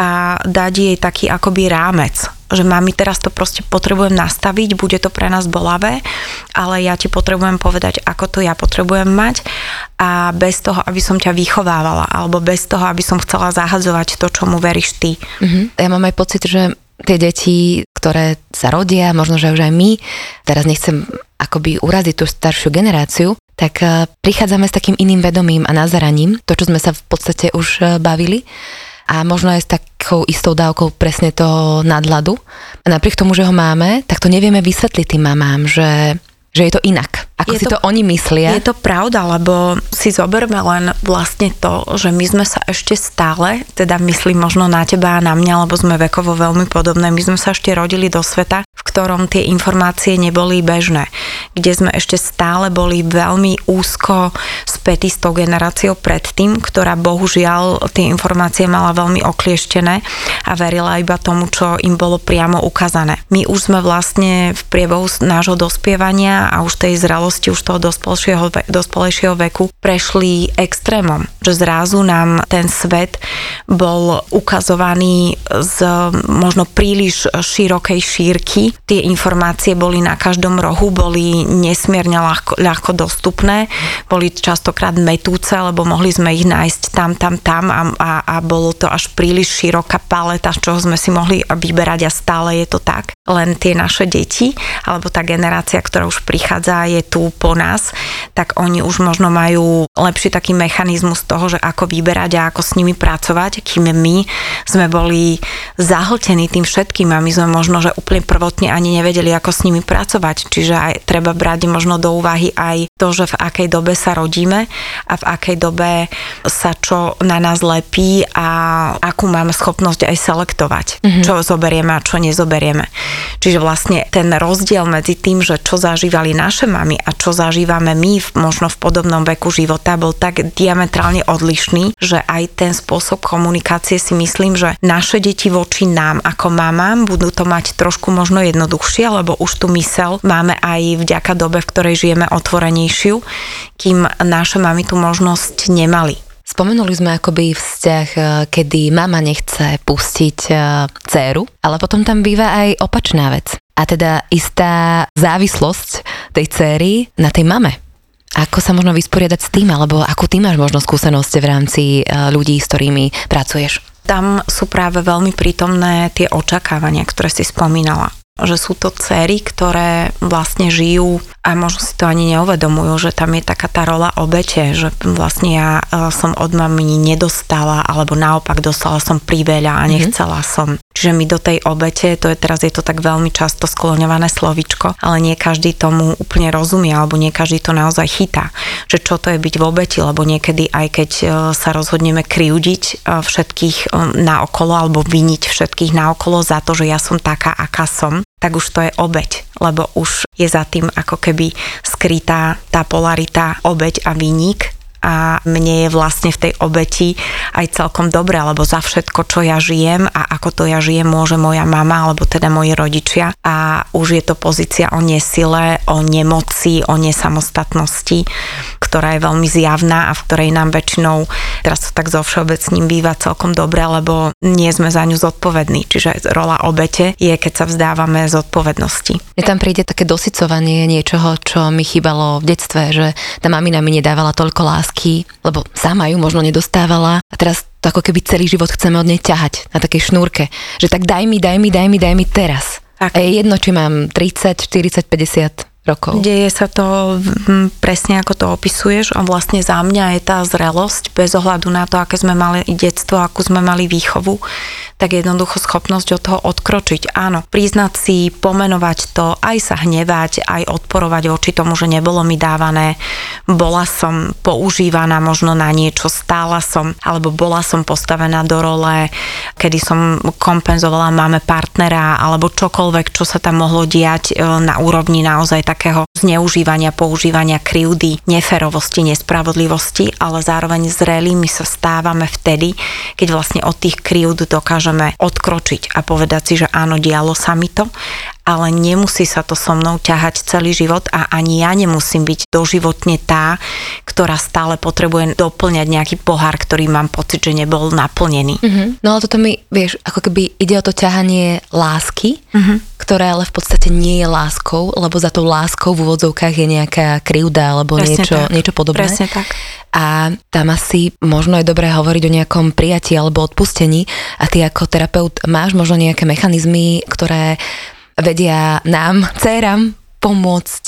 [0.00, 5.10] a dať jej taký akoby rámec že mami, teraz to proste potrebujem nastaviť, bude to
[5.10, 6.00] pre nás bolavé,
[6.54, 9.42] ale ja ti potrebujem povedať, ako to ja potrebujem mať
[9.98, 14.26] a bez toho, aby som ťa vychovávala, alebo bez toho, aby som chcela zahadzovať to,
[14.32, 15.18] čomu veríš ty.
[15.18, 15.78] Mm-hmm.
[15.78, 19.98] Ja mám aj pocit, že tie deti, ktoré sa rodia, možno, že už aj my,
[20.46, 21.02] teraz nechcem
[21.38, 26.54] akoby uraziť tú staršiu generáciu, tak eh, prichádzame s takým iným vedomím a nazeraním, to,
[26.54, 28.46] čo sme sa v podstate už eh, bavili
[29.04, 29.68] a možno aj s
[30.04, 32.36] takou istou dávkou presne toho nadhľadu.
[32.84, 36.20] A napriek tomu, že ho máme, tak to nevieme vysvetliť tým mamám, že,
[36.52, 37.32] že je to inak.
[37.34, 38.54] Ako je si to, to oni myslia.
[38.54, 43.66] Je to pravda, lebo si zoberme len vlastne to, že my sme sa ešte stále,
[43.74, 47.34] teda myslím možno na teba a na mňa, lebo sme vekovo veľmi podobné, my sme
[47.34, 51.10] sa ešte rodili do sveta, v ktorom tie informácie neboli bežné,
[51.58, 54.30] kde sme ešte stále boli veľmi úzko
[54.62, 59.94] spätí s tou generáciou predtým, ktorá bohužiaľ tie informácie mala veľmi oklieštené
[60.46, 63.18] a verila iba tomu, čo im bolo priamo ukázané.
[63.34, 67.80] My už sme vlastne v priebehu nášho dospievania a už tej zrelosti udalosti už toho
[67.80, 73.16] dospelšieho, dospelejšieho veku prešli extrémom, že zrazu nám ten svet
[73.64, 75.88] bol ukazovaný z
[76.28, 78.62] možno príliš širokej šírky.
[78.84, 83.72] Tie informácie boli na každom rohu, boli nesmierne ľahko, ľahko dostupné,
[84.12, 88.76] boli častokrát metúce, lebo mohli sme ich nájsť tam, tam, tam a, a, a bolo
[88.76, 92.84] to až príliš široká paleta, z čoho sme si mohli vyberať a stále je to
[92.84, 93.16] tak.
[93.24, 94.52] Len tie naše deti,
[94.84, 97.94] alebo tá generácia, ktorá už prichádza, je tu po nás,
[98.34, 102.74] tak oni už možno majú lepší taký mechanizmus toho, že ako vyberať a ako s
[102.74, 104.26] nimi pracovať, kým my
[104.66, 105.38] sme boli
[105.78, 109.78] zahltení tým všetkým a my sme možno, že úplne prvotne ani nevedeli, ako s nimi
[109.78, 110.50] pracovať.
[110.50, 114.66] Čiže aj treba brať možno do úvahy aj to, že v akej dobe sa rodíme
[115.06, 116.10] a v akej dobe
[116.42, 118.48] sa čo na nás lepí a
[118.98, 121.22] akú máme schopnosť aj selektovať, mm-hmm.
[121.22, 122.90] čo zoberieme a čo nezoberieme.
[123.38, 128.18] Čiže vlastne ten rozdiel medzi tým, že čo zažívali naše mamy a čo zažívame my
[128.18, 134.00] v, možno v podobnom veku života bol tak diametrálne odlišný, že aj ten spôsob komunikácie
[134.00, 139.06] si myslím, že naše deti voči nám ako mamám budú to mať trošku možno jednoduchšie,
[139.12, 143.20] lebo už tu mysel máme aj vďaka dobe, v ktorej žijeme otvorenejšiu,
[143.76, 146.16] kým naše mamy tú možnosť nemali.
[146.44, 148.20] Spomenuli sme akoby vzťah, e,
[148.52, 150.54] kedy mama nechce pustiť e,
[150.92, 153.56] dceru, ale potom tam býva aj opačná vec.
[153.74, 155.90] A teda istá závislosť
[156.30, 157.74] tej céry na tej mame.
[158.34, 162.02] Ako sa možno vysporiadať s tým, alebo akú ty máš možno skúsenosť v rámci e,
[162.34, 163.78] ľudí, s ktorými pracuješ?
[164.02, 170.10] Tam sú práve veľmi prítomné tie očakávania, ktoré si spomínala že sú to cery, ktoré
[170.18, 174.74] vlastne žijú a možno si to ani neuvedomujú, že tam je taká tá rola obete,
[174.74, 179.90] že vlastne ja e, som od mami nedostala, alebo naopak dostala som priveľa a mhm.
[179.94, 180.74] nechcela som.
[180.94, 184.98] Čiže my do tej obete, to je teraz je to tak veľmi často skloňované slovičko,
[184.98, 188.50] ale nie každý tomu úplne rozumie, alebo nie každý to naozaj chytá.
[188.90, 192.82] Že čo to je byť v obeti, lebo niekedy aj keď e, sa rozhodneme kriudiť
[192.82, 198.23] e, všetkých naokolo, alebo viniť všetkých naokolo za to, že ja som taká, aká som,
[198.44, 203.56] tak už to je obeď, lebo už je za tým ako keby skrytá tá polarita
[203.64, 207.12] obeď a výnik a mne je vlastne v tej obeti
[207.52, 211.36] aj celkom dobre, lebo za všetko, čo ja žijem a ako to ja žijem, môže
[211.36, 216.80] moja mama alebo teda moji rodičia a už je to pozícia o nesile, o nemoci,
[216.88, 218.24] o nesamostatnosti,
[218.80, 221.28] ktorá je veľmi zjavná a v ktorej nám väčšinou,
[221.60, 225.84] teraz to tak zo všeobecným býva celkom dobre, lebo nie sme za ňu zodpovední.
[225.84, 229.20] Čiže rola obete je, keď sa vzdávame zodpovednosti.
[229.36, 233.06] Mne tam príde také dosycovanie niečoho, čo mi chýbalo v detstve, že
[233.44, 237.90] tá mamina mi nedávala toľko lásky lásky, lebo sama ju možno nedostávala a teraz to
[237.90, 241.42] ako keby celý život chceme od nej ťahať na takej šnúrke, že tak daj mi,
[241.42, 242.80] daj mi, daj mi, daj mi teraz.
[242.98, 243.18] Tak.
[243.18, 246.24] A je jedno, či mám 30, 40, 50 rokov.
[246.24, 247.20] Deje sa to
[247.80, 252.00] presne ako to opisuješ a vlastne za mňa je tá zrelosť bez ohľadu na to,
[252.00, 254.40] aké sme mali detstvo, akú sme mali výchovu,
[254.96, 257.12] tak jednoducho schopnosť od toho odkročiť.
[257.18, 262.38] Áno, priznať si, pomenovať to, aj sa hnevať, aj odporovať voči tomu, že nebolo mi
[262.38, 262.96] dávané,
[263.44, 269.10] bola som používaná možno na niečo, stála som, alebo bola som postavená do role,
[269.58, 269.98] kedy som
[270.40, 275.73] kompenzovala máme partnera, alebo čokoľvek, čo sa tam mohlo diať e, na úrovni naozaj tak
[275.74, 282.78] takého zneužívania, používania krivdy, neferovosti, nespravodlivosti, ale zároveň zrelými sa stávame vtedy,
[283.18, 287.66] keď vlastne od tých krivd dokážeme odkročiť a povedať si, že áno, dialo sa mi
[287.66, 287.90] to
[288.44, 293.16] ale nemusí sa to so mnou ťahať celý život a ani ja nemusím byť doživotne
[293.24, 293.56] tá,
[294.04, 298.60] ktorá stále potrebuje doplňať nejaký pohár, ktorý mám pocit, že nebol naplnený.
[298.60, 298.86] Mm-hmm.
[299.00, 303.00] No ale toto mi, vieš, ako keby ide o to ťahanie lásky, mm-hmm.
[303.00, 307.08] ktoré ale v podstate nie je láskou, lebo za tou láskou v úvodzovkách je nejaká
[307.24, 309.08] krivda alebo niečo, niečo podobné.
[309.08, 309.48] Presne tak.
[309.94, 314.04] A tam asi možno je dobré hovoriť o nejakom prijatí alebo odpustení
[314.36, 317.56] a ty ako terapeut máš možno nejaké mechanizmy, ktoré
[318.18, 320.86] vedia nám, dcerám, pomôcť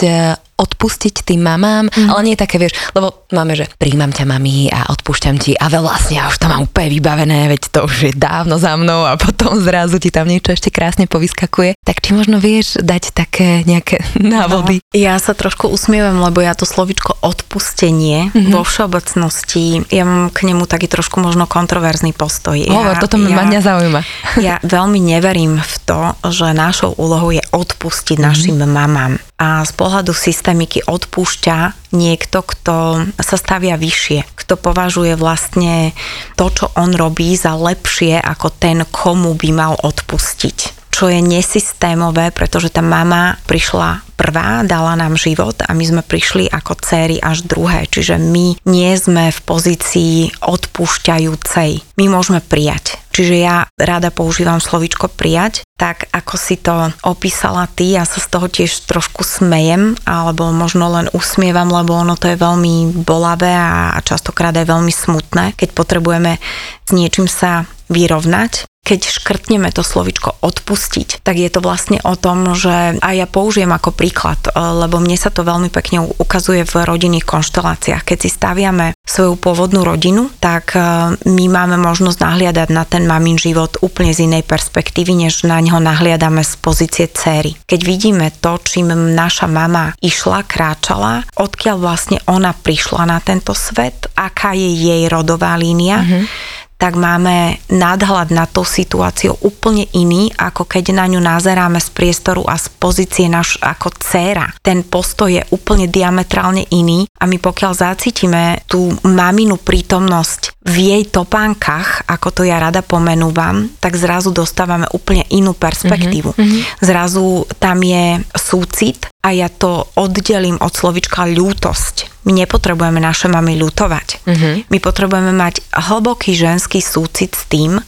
[0.57, 2.09] odpustiť tým mamám, mm.
[2.09, 6.17] ale nie také, vieš, lebo máme, že príjmam ťa mami a odpúšťam ti a vlastne
[6.17, 9.61] ja už to mám úplne vybavené, veď to už je dávno za mnou a potom
[9.69, 11.77] zrazu ti tam niečo ešte krásne povyskakuje.
[11.85, 14.81] Tak či možno vieš dať také nejaké návody?
[14.81, 18.53] No, ja sa trošku usmievam, lebo ja to slovičko odpustenie mm-hmm.
[18.57, 22.57] vo všeobecnosti, ja mám k nemu taký trošku možno kontroverzný postoj.
[22.57, 24.01] Hovor, ja, toto ja, zaujíma.
[24.41, 26.01] Ja veľmi neverím v to,
[26.33, 28.29] že našou úlohou je odpustiť mm-hmm.
[28.33, 29.21] našim mamám.
[29.37, 35.93] A z pohľadu systémiky odpúšťa niekto, kto sa stavia vyššie, kto považuje vlastne
[36.41, 42.33] to, čo on robí za lepšie ako ten, komu by mal odpustiť čo je nesystémové,
[42.33, 47.45] pretože tá mama prišla prvá, dala nám život a my sme prišli ako céry až
[47.45, 47.85] druhé.
[47.85, 51.85] Čiže my nie sme v pozícii odpúšťajúcej.
[52.01, 52.96] My môžeme prijať.
[53.17, 58.29] Čiže ja rada používam slovičko prijať, tak ako si to opísala ty, ja sa z
[58.29, 63.97] toho tiež trošku smejem, alebo možno len usmievam, lebo ono to je veľmi bolavé a
[64.05, 66.37] častokrát aj veľmi smutné, keď potrebujeme
[66.85, 72.55] s niečím sa vyrovnať keď škrtneme to slovičko odpustiť, tak je to vlastne o tom,
[72.55, 76.87] že a ja použijem ako príklad, e, lebo mne sa to veľmi pekne ukazuje v
[76.87, 78.07] rodinných konšteláciách.
[78.07, 80.81] Keď si staviame svoju pôvodnú rodinu, tak e,
[81.19, 85.83] my máme možnosť nahliadať na ten mamin život úplne z inej perspektívy, než na ňo
[85.83, 87.59] nahliadame z pozície céry.
[87.67, 94.07] Keď vidíme to, čím naša mama išla, kráčala, odkiaľ vlastne ona prišla na tento svet,
[94.15, 100.69] aká je jej rodová línia, mm-hmm tak máme nadhľad na tú situáciu úplne iný, ako
[100.69, 104.53] keď na ňu nazeráme z priestoru a z pozície naš ako dcéra.
[104.61, 111.03] Ten postoj je úplne diametrálne iný a my pokiaľ zacítime tú maminu prítomnosť v jej
[111.09, 116.35] topánkach, ako to ja rada pomenúvam, tak zrazu dostávame úplne inú perspektívu.
[116.35, 116.63] Mm-hmm.
[116.83, 123.55] Zrazu tam je súcit a ja to oddelím od slovička ľútosť my nepotrebujeme naše mamy
[123.55, 124.09] ľutovať.
[124.27, 124.55] Uh-huh.
[124.67, 127.79] My potrebujeme mať hlboký ženský súcit s tým,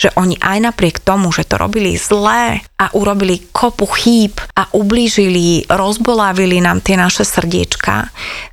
[0.00, 5.68] že oni aj napriek tomu, že to robili zlé a urobili kopu chýb a ublížili,
[5.68, 8.08] rozbolávili nám tie naše srdiečka,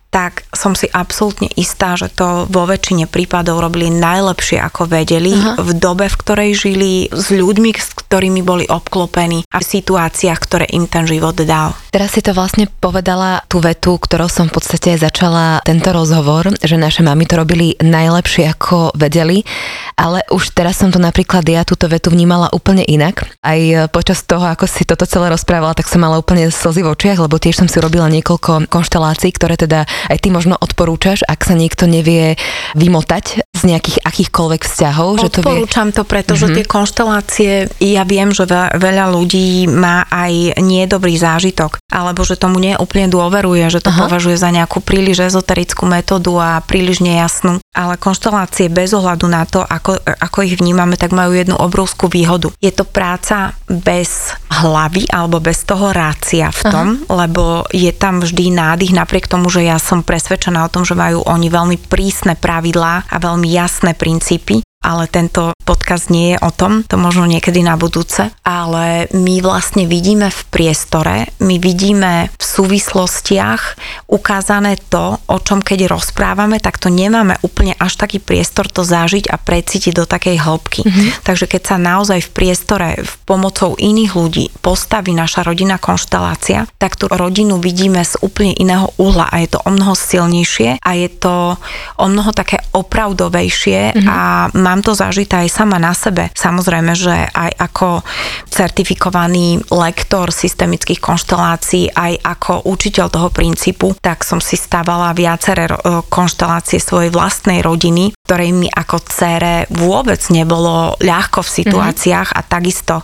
[0.09, 5.61] tak som si absolútne istá, že to vo väčšine prípadov robili najlepšie, ako vedeli, Aha.
[5.61, 10.65] v dobe, v ktorej žili, s ľuďmi, s ktorými boli obklopení a v situáciách, ktoré
[10.73, 11.77] im ten život dal.
[11.93, 16.81] Teraz si to vlastne povedala tú vetu, ktorou som v podstate začala tento rozhovor, že
[16.81, 19.45] naše mamy to robili najlepšie, ako vedeli,
[19.93, 23.29] ale už teraz som to napríklad ja túto vetu vnímala úplne inak.
[23.45, 27.21] Aj počas toho, ako si toto celé rozprávala, tak som mala úplne slzy v očiach,
[27.21, 31.57] lebo tiež som si robila niekoľko konštelácií, ktoré teda aj ty možno odporúčaš, ak sa
[31.57, 32.39] niekto nevie
[32.79, 35.09] vymotať z nejakých akýchkoľvek vzťahov.
[35.19, 35.99] Odporúčam že to, vie...
[35.99, 36.57] to, pretože mm-hmm.
[36.57, 37.51] tie konštelácie,
[37.83, 38.47] ja viem, že
[38.79, 44.07] veľa ľudí má aj niedobrý zážitok, alebo že tomu neúplne dôveruje, že to Aha.
[44.07, 47.59] považuje za nejakú príliš ezoterickú metódu a príliš nejasnú.
[47.75, 52.55] Ale konštelácie bez ohľadu na to, ako, ako ich vnímame, tak majú jednu obrovskú výhodu.
[52.63, 57.25] Je to práca bez hlavy alebo bez toho rácia v tom, Aha.
[57.25, 61.25] lebo je tam vždy nádych napriek tomu, že ja som presvedčená o tom, že majú
[61.25, 66.81] oni veľmi prísne pravidlá a veľmi jasné princípy ale tento podcast nie je o tom,
[66.81, 73.77] to možno niekedy na budúce, ale my vlastne vidíme v priestore, my vidíme v súvislostiach
[74.09, 79.29] ukázané to, o čom keď rozprávame, tak to nemáme úplne až taký priestor to zažiť
[79.29, 80.81] a precítiť do takej hĺbky.
[80.87, 81.07] Mm-hmm.
[81.21, 86.97] Takže keď sa naozaj v priestore v pomocou iných ľudí postaví naša rodina konštelácia, tak
[86.97, 91.09] tú rodinu vidíme z úplne iného uhla a je to o mnoho silnejšie a je
[91.13, 91.59] to
[91.99, 94.07] o mnoho také opravdovejšie mm-hmm.
[94.09, 96.29] a mám to zažité aj sama na sebe.
[96.37, 98.05] Samozrejme, že aj ako
[98.45, 105.65] certifikovaný lektor systemických konštelácií, aj ako učiteľ toho princípu, tak som si stávala viaceré
[106.13, 112.45] konštelácie svojej vlastnej rodiny, ktorej mi ako cére vôbec nebolo ľahko v situáciách mm-hmm.
[112.45, 112.95] a takisto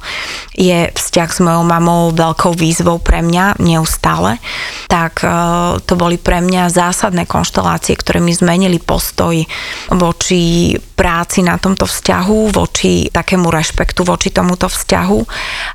[0.53, 4.37] je vzťah s mojou mamou veľkou výzvou pre mňa neustále.
[4.85, 5.27] Tak e,
[5.83, 9.35] to boli pre mňa zásadné konštelácie, ktoré mi zmenili postoj
[9.91, 15.19] voči práci na tomto vzťahu, voči takému rešpektu, voči tomuto vzťahu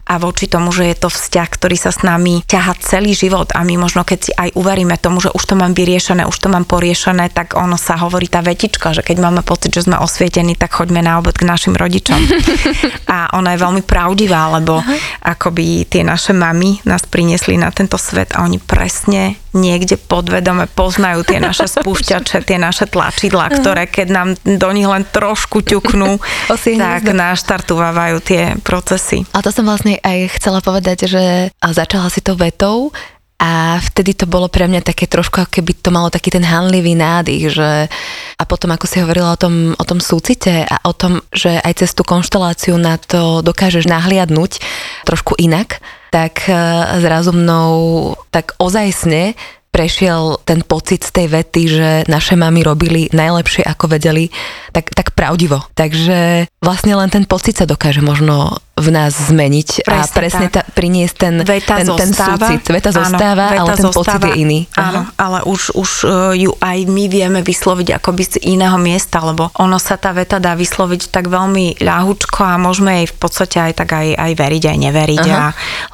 [0.06, 3.64] a voči tomu, že je to vzťah, ktorý sa s nami ťaha celý život a
[3.64, 6.68] my možno keď si aj uveríme tomu, že už to mám vyriešené, už to mám
[6.68, 10.76] poriešené, tak ono sa hovorí tá vetička, že keď máme pocit, že sme osvietení, tak
[10.76, 12.20] choďme na obed k našim rodičom.
[13.14, 14.98] a ona je veľmi pravdivá, lebo uh-huh.
[15.24, 21.26] akoby tie naše mamy nás priniesli na tento svet a oni presne niekde podvedome poznajú
[21.26, 26.18] tie naše spúšťače, tie naše tlačidla, ktoré keď nám do nich len trošku ťuknú,
[26.82, 29.26] tak naštartovávajú tie procesy.
[29.34, 31.24] A to som vlastne aj chcela povedať, že
[31.58, 32.94] začala si to vetou,
[33.40, 37.48] a vtedy to bolo pre mňa také trošku, keby to malo taký ten hanlivý nádych,
[37.48, 37.88] že
[38.36, 41.80] a potom ako si hovorila o tom, o tom súcite a o tom, že aj
[41.80, 44.60] cez tú konšteláciu na to dokážeš nahliadnúť
[45.08, 46.54] trošku inak, tak e,
[47.00, 49.34] zrazu mnou tak ozajsne
[49.70, 54.28] prešiel ten pocit z tej vety, že naše mamy robili najlepšie ako vedeli,
[54.74, 55.62] tak, tak pravdivo.
[55.78, 60.64] Takže vlastne len ten pocit sa dokáže možno v nás zmeniť presne a presne tá,
[60.64, 62.64] priniesť ten, veta ten, ten súcit.
[62.64, 64.60] Veta zostáva, áno, veta ale ten zostáva, pocit je iný.
[64.72, 65.20] Áno, uh-huh.
[65.20, 69.76] ale už, už uh, ju aj my vieme vysloviť akoby z iného miesta, lebo ono
[69.76, 73.92] sa tá veta dá vysloviť tak veľmi ľahučko a môžeme jej v podstate aj tak
[73.92, 75.44] aj, aj veriť, aj neveriť uh-huh.
[75.44, 75.46] a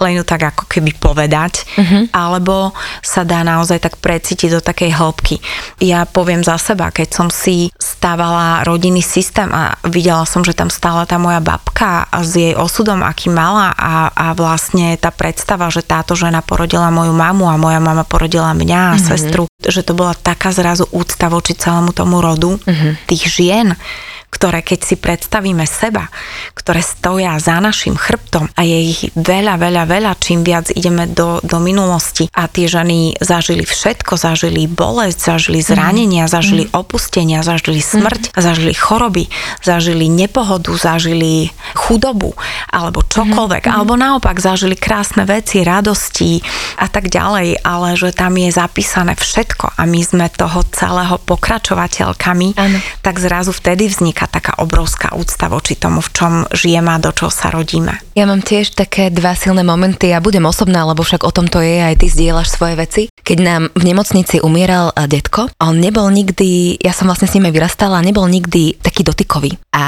[0.06, 2.14] len ju tak ako keby povedať, uh-huh.
[2.14, 2.70] alebo
[3.02, 5.42] sa dá naozaj tak precítiť do takej hĺbky.
[5.82, 10.70] Ja poviem za seba, keď som si stávala rodinný systém a videla som, že tam
[10.70, 15.08] stála tá moja babka a s jej os osudom, aký mala a, a vlastne tá
[15.08, 19.08] predstava, že táto žena porodila moju mamu a moja mama porodila mňa a mm-hmm.
[19.08, 22.92] sestru, že to bola taká zrazu úcta voči celému tomu rodu mm-hmm.
[23.08, 23.72] tých žien,
[24.36, 26.12] ktoré keď si predstavíme seba,
[26.52, 31.40] ktoré stoja za našim chrbtom a je ich veľa, veľa, veľa, čím viac ideme do,
[31.40, 35.66] do minulosti a tie ženy zažili všetko, zažili bolesť, zažili mhm.
[35.66, 36.30] zranenia, mm.
[36.30, 36.72] zažili mm.
[36.76, 38.32] opustenia, zažili smrť, mm.
[38.36, 39.24] zažili choroby,
[39.64, 42.36] zažili nepohodu, zažili chudobu
[42.68, 43.72] alebo čokoľvek, mm.
[43.72, 46.44] alebo naopak zažili krásne veci, radosti
[46.76, 52.48] a tak ďalej, ale že tam je zapísané všetko a my sme toho celého pokračovateľkami,
[52.58, 52.78] ano.
[53.00, 57.32] tak zrazu vtedy vzniká taká obrovská úcta voči tomu, v čom žijeme a do čoho
[57.32, 57.96] sa rodíme.
[58.14, 60.12] Ja mám tiež také dva silné momenty.
[60.12, 63.02] Ja budem osobná, lebo však o tom to je, aj ty zdieľaš svoje veci.
[63.12, 68.04] Keď nám v nemocnici umieral detko, on nebol nikdy, ja som vlastne s aj vyrastala,
[68.04, 69.58] nebol nikdy taký dotykový.
[69.74, 69.84] A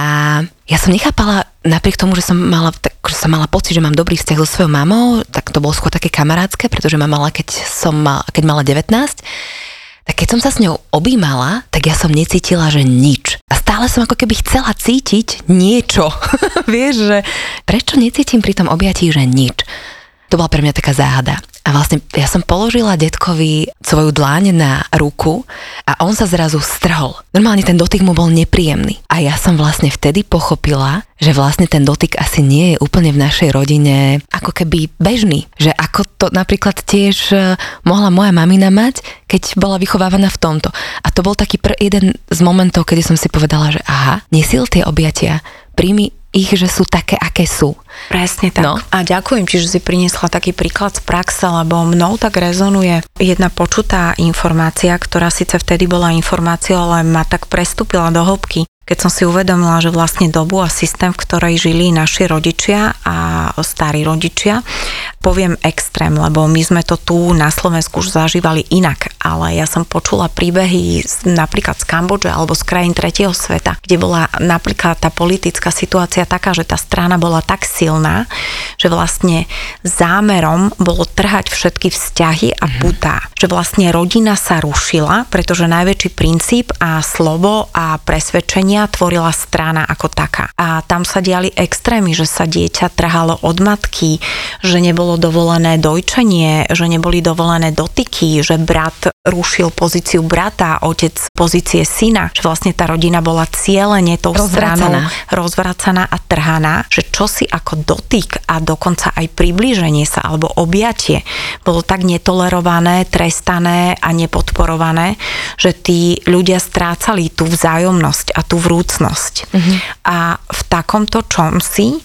[0.68, 3.97] ja som nechápala, napriek tomu, že som mala, tak, že som mala pocit, že mám
[3.97, 7.64] dobrý vzťah so svojou mamou, tak to bolo skôr také kamarátske, pretože ma mala, keď
[7.64, 8.93] som mal, keď mala 19
[10.09, 13.36] tak keď som sa s ňou objímala, tak ja som necítila, že nič.
[13.53, 16.11] A stále som ako keby chcela cítiť niečo.
[16.66, 17.18] Vieš, že
[17.62, 19.62] prečo necítim pri tom objatí, že nič.
[20.35, 21.39] To bola pre mňa taká záhada.
[21.67, 25.45] A vlastne ja som položila detkovi svoju dláň na ruku
[25.85, 27.19] a on sa zrazu strhol.
[27.35, 29.03] Normálne ten dotyk mu bol nepríjemný.
[29.13, 33.21] A ja som vlastne vtedy pochopila, že vlastne ten dotyk asi nie je úplne v
[33.21, 35.51] našej rodine ako keby bežný.
[35.61, 40.71] Že ako to napríklad tiež e, mohla moja mamina mať, keď bola vychovávaná v tomto.
[41.03, 44.65] A to bol taký pr- jeden z momentov, kedy som si povedala, že aha, nesil
[44.71, 45.43] tie objatia,
[45.75, 47.75] príjmi ich, že sú také, aké sú.
[48.07, 48.63] Presne tak.
[48.65, 48.79] No.
[48.95, 53.51] A ďakujem ti, že si priniesla taký príklad z praxe, lebo mnou tak rezonuje jedna
[53.51, 59.13] počutá informácia, ktorá síce vtedy bola informáciou, ale ma tak prestúpila do hĺbky keď som
[59.13, 64.65] si uvedomila, že vlastne dobu a systém, v ktorej žili naši rodičia a starí rodičia,
[65.21, 69.85] poviem extrém, lebo my sme to tu na Slovensku už zažívali inak, ale ja som
[69.85, 75.69] počula príbehy napríklad z Kambodže alebo z krajín tretieho sveta, kde bola napríklad tá politická
[75.69, 77.88] situácia taká, že tá strana bola tak silná,
[78.80, 79.45] že vlastne
[79.84, 82.78] zámerom bolo trhať všetky vzťahy a mhm.
[82.80, 83.16] putá.
[83.36, 89.82] Že vlastne rodina sa rušila, pretože najväčší princíp a slovo a presvedčenie dňa tvorila strana
[89.82, 90.55] ako taká.
[90.55, 94.22] A tam sa diali extrémy, že sa dieťa trhalo od matky,
[94.62, 101.82] že nebolo dovolené dojčenie, že neboli dovolené dotyky, že brat rušil pozíciu brata, otec pozície
[101.82, 105.03] syna, že vlastne tá rodina bola cieľene tou stranou
[105.34, 111.27] rozvracaná a trhaná, že čo si ako dotyk a dokonca aj priblíženie sa alebo objatie
[111.66, 115.21] bolo tak netolerované, trestané a nepodporované,
[115.61, 119.35] že tí ľudia strácali tú vzájomnosť a tú vrúcnosť.
[119.53, 119.77] Uh-huh.
[120.09, 121.99] A v takomto čomsi,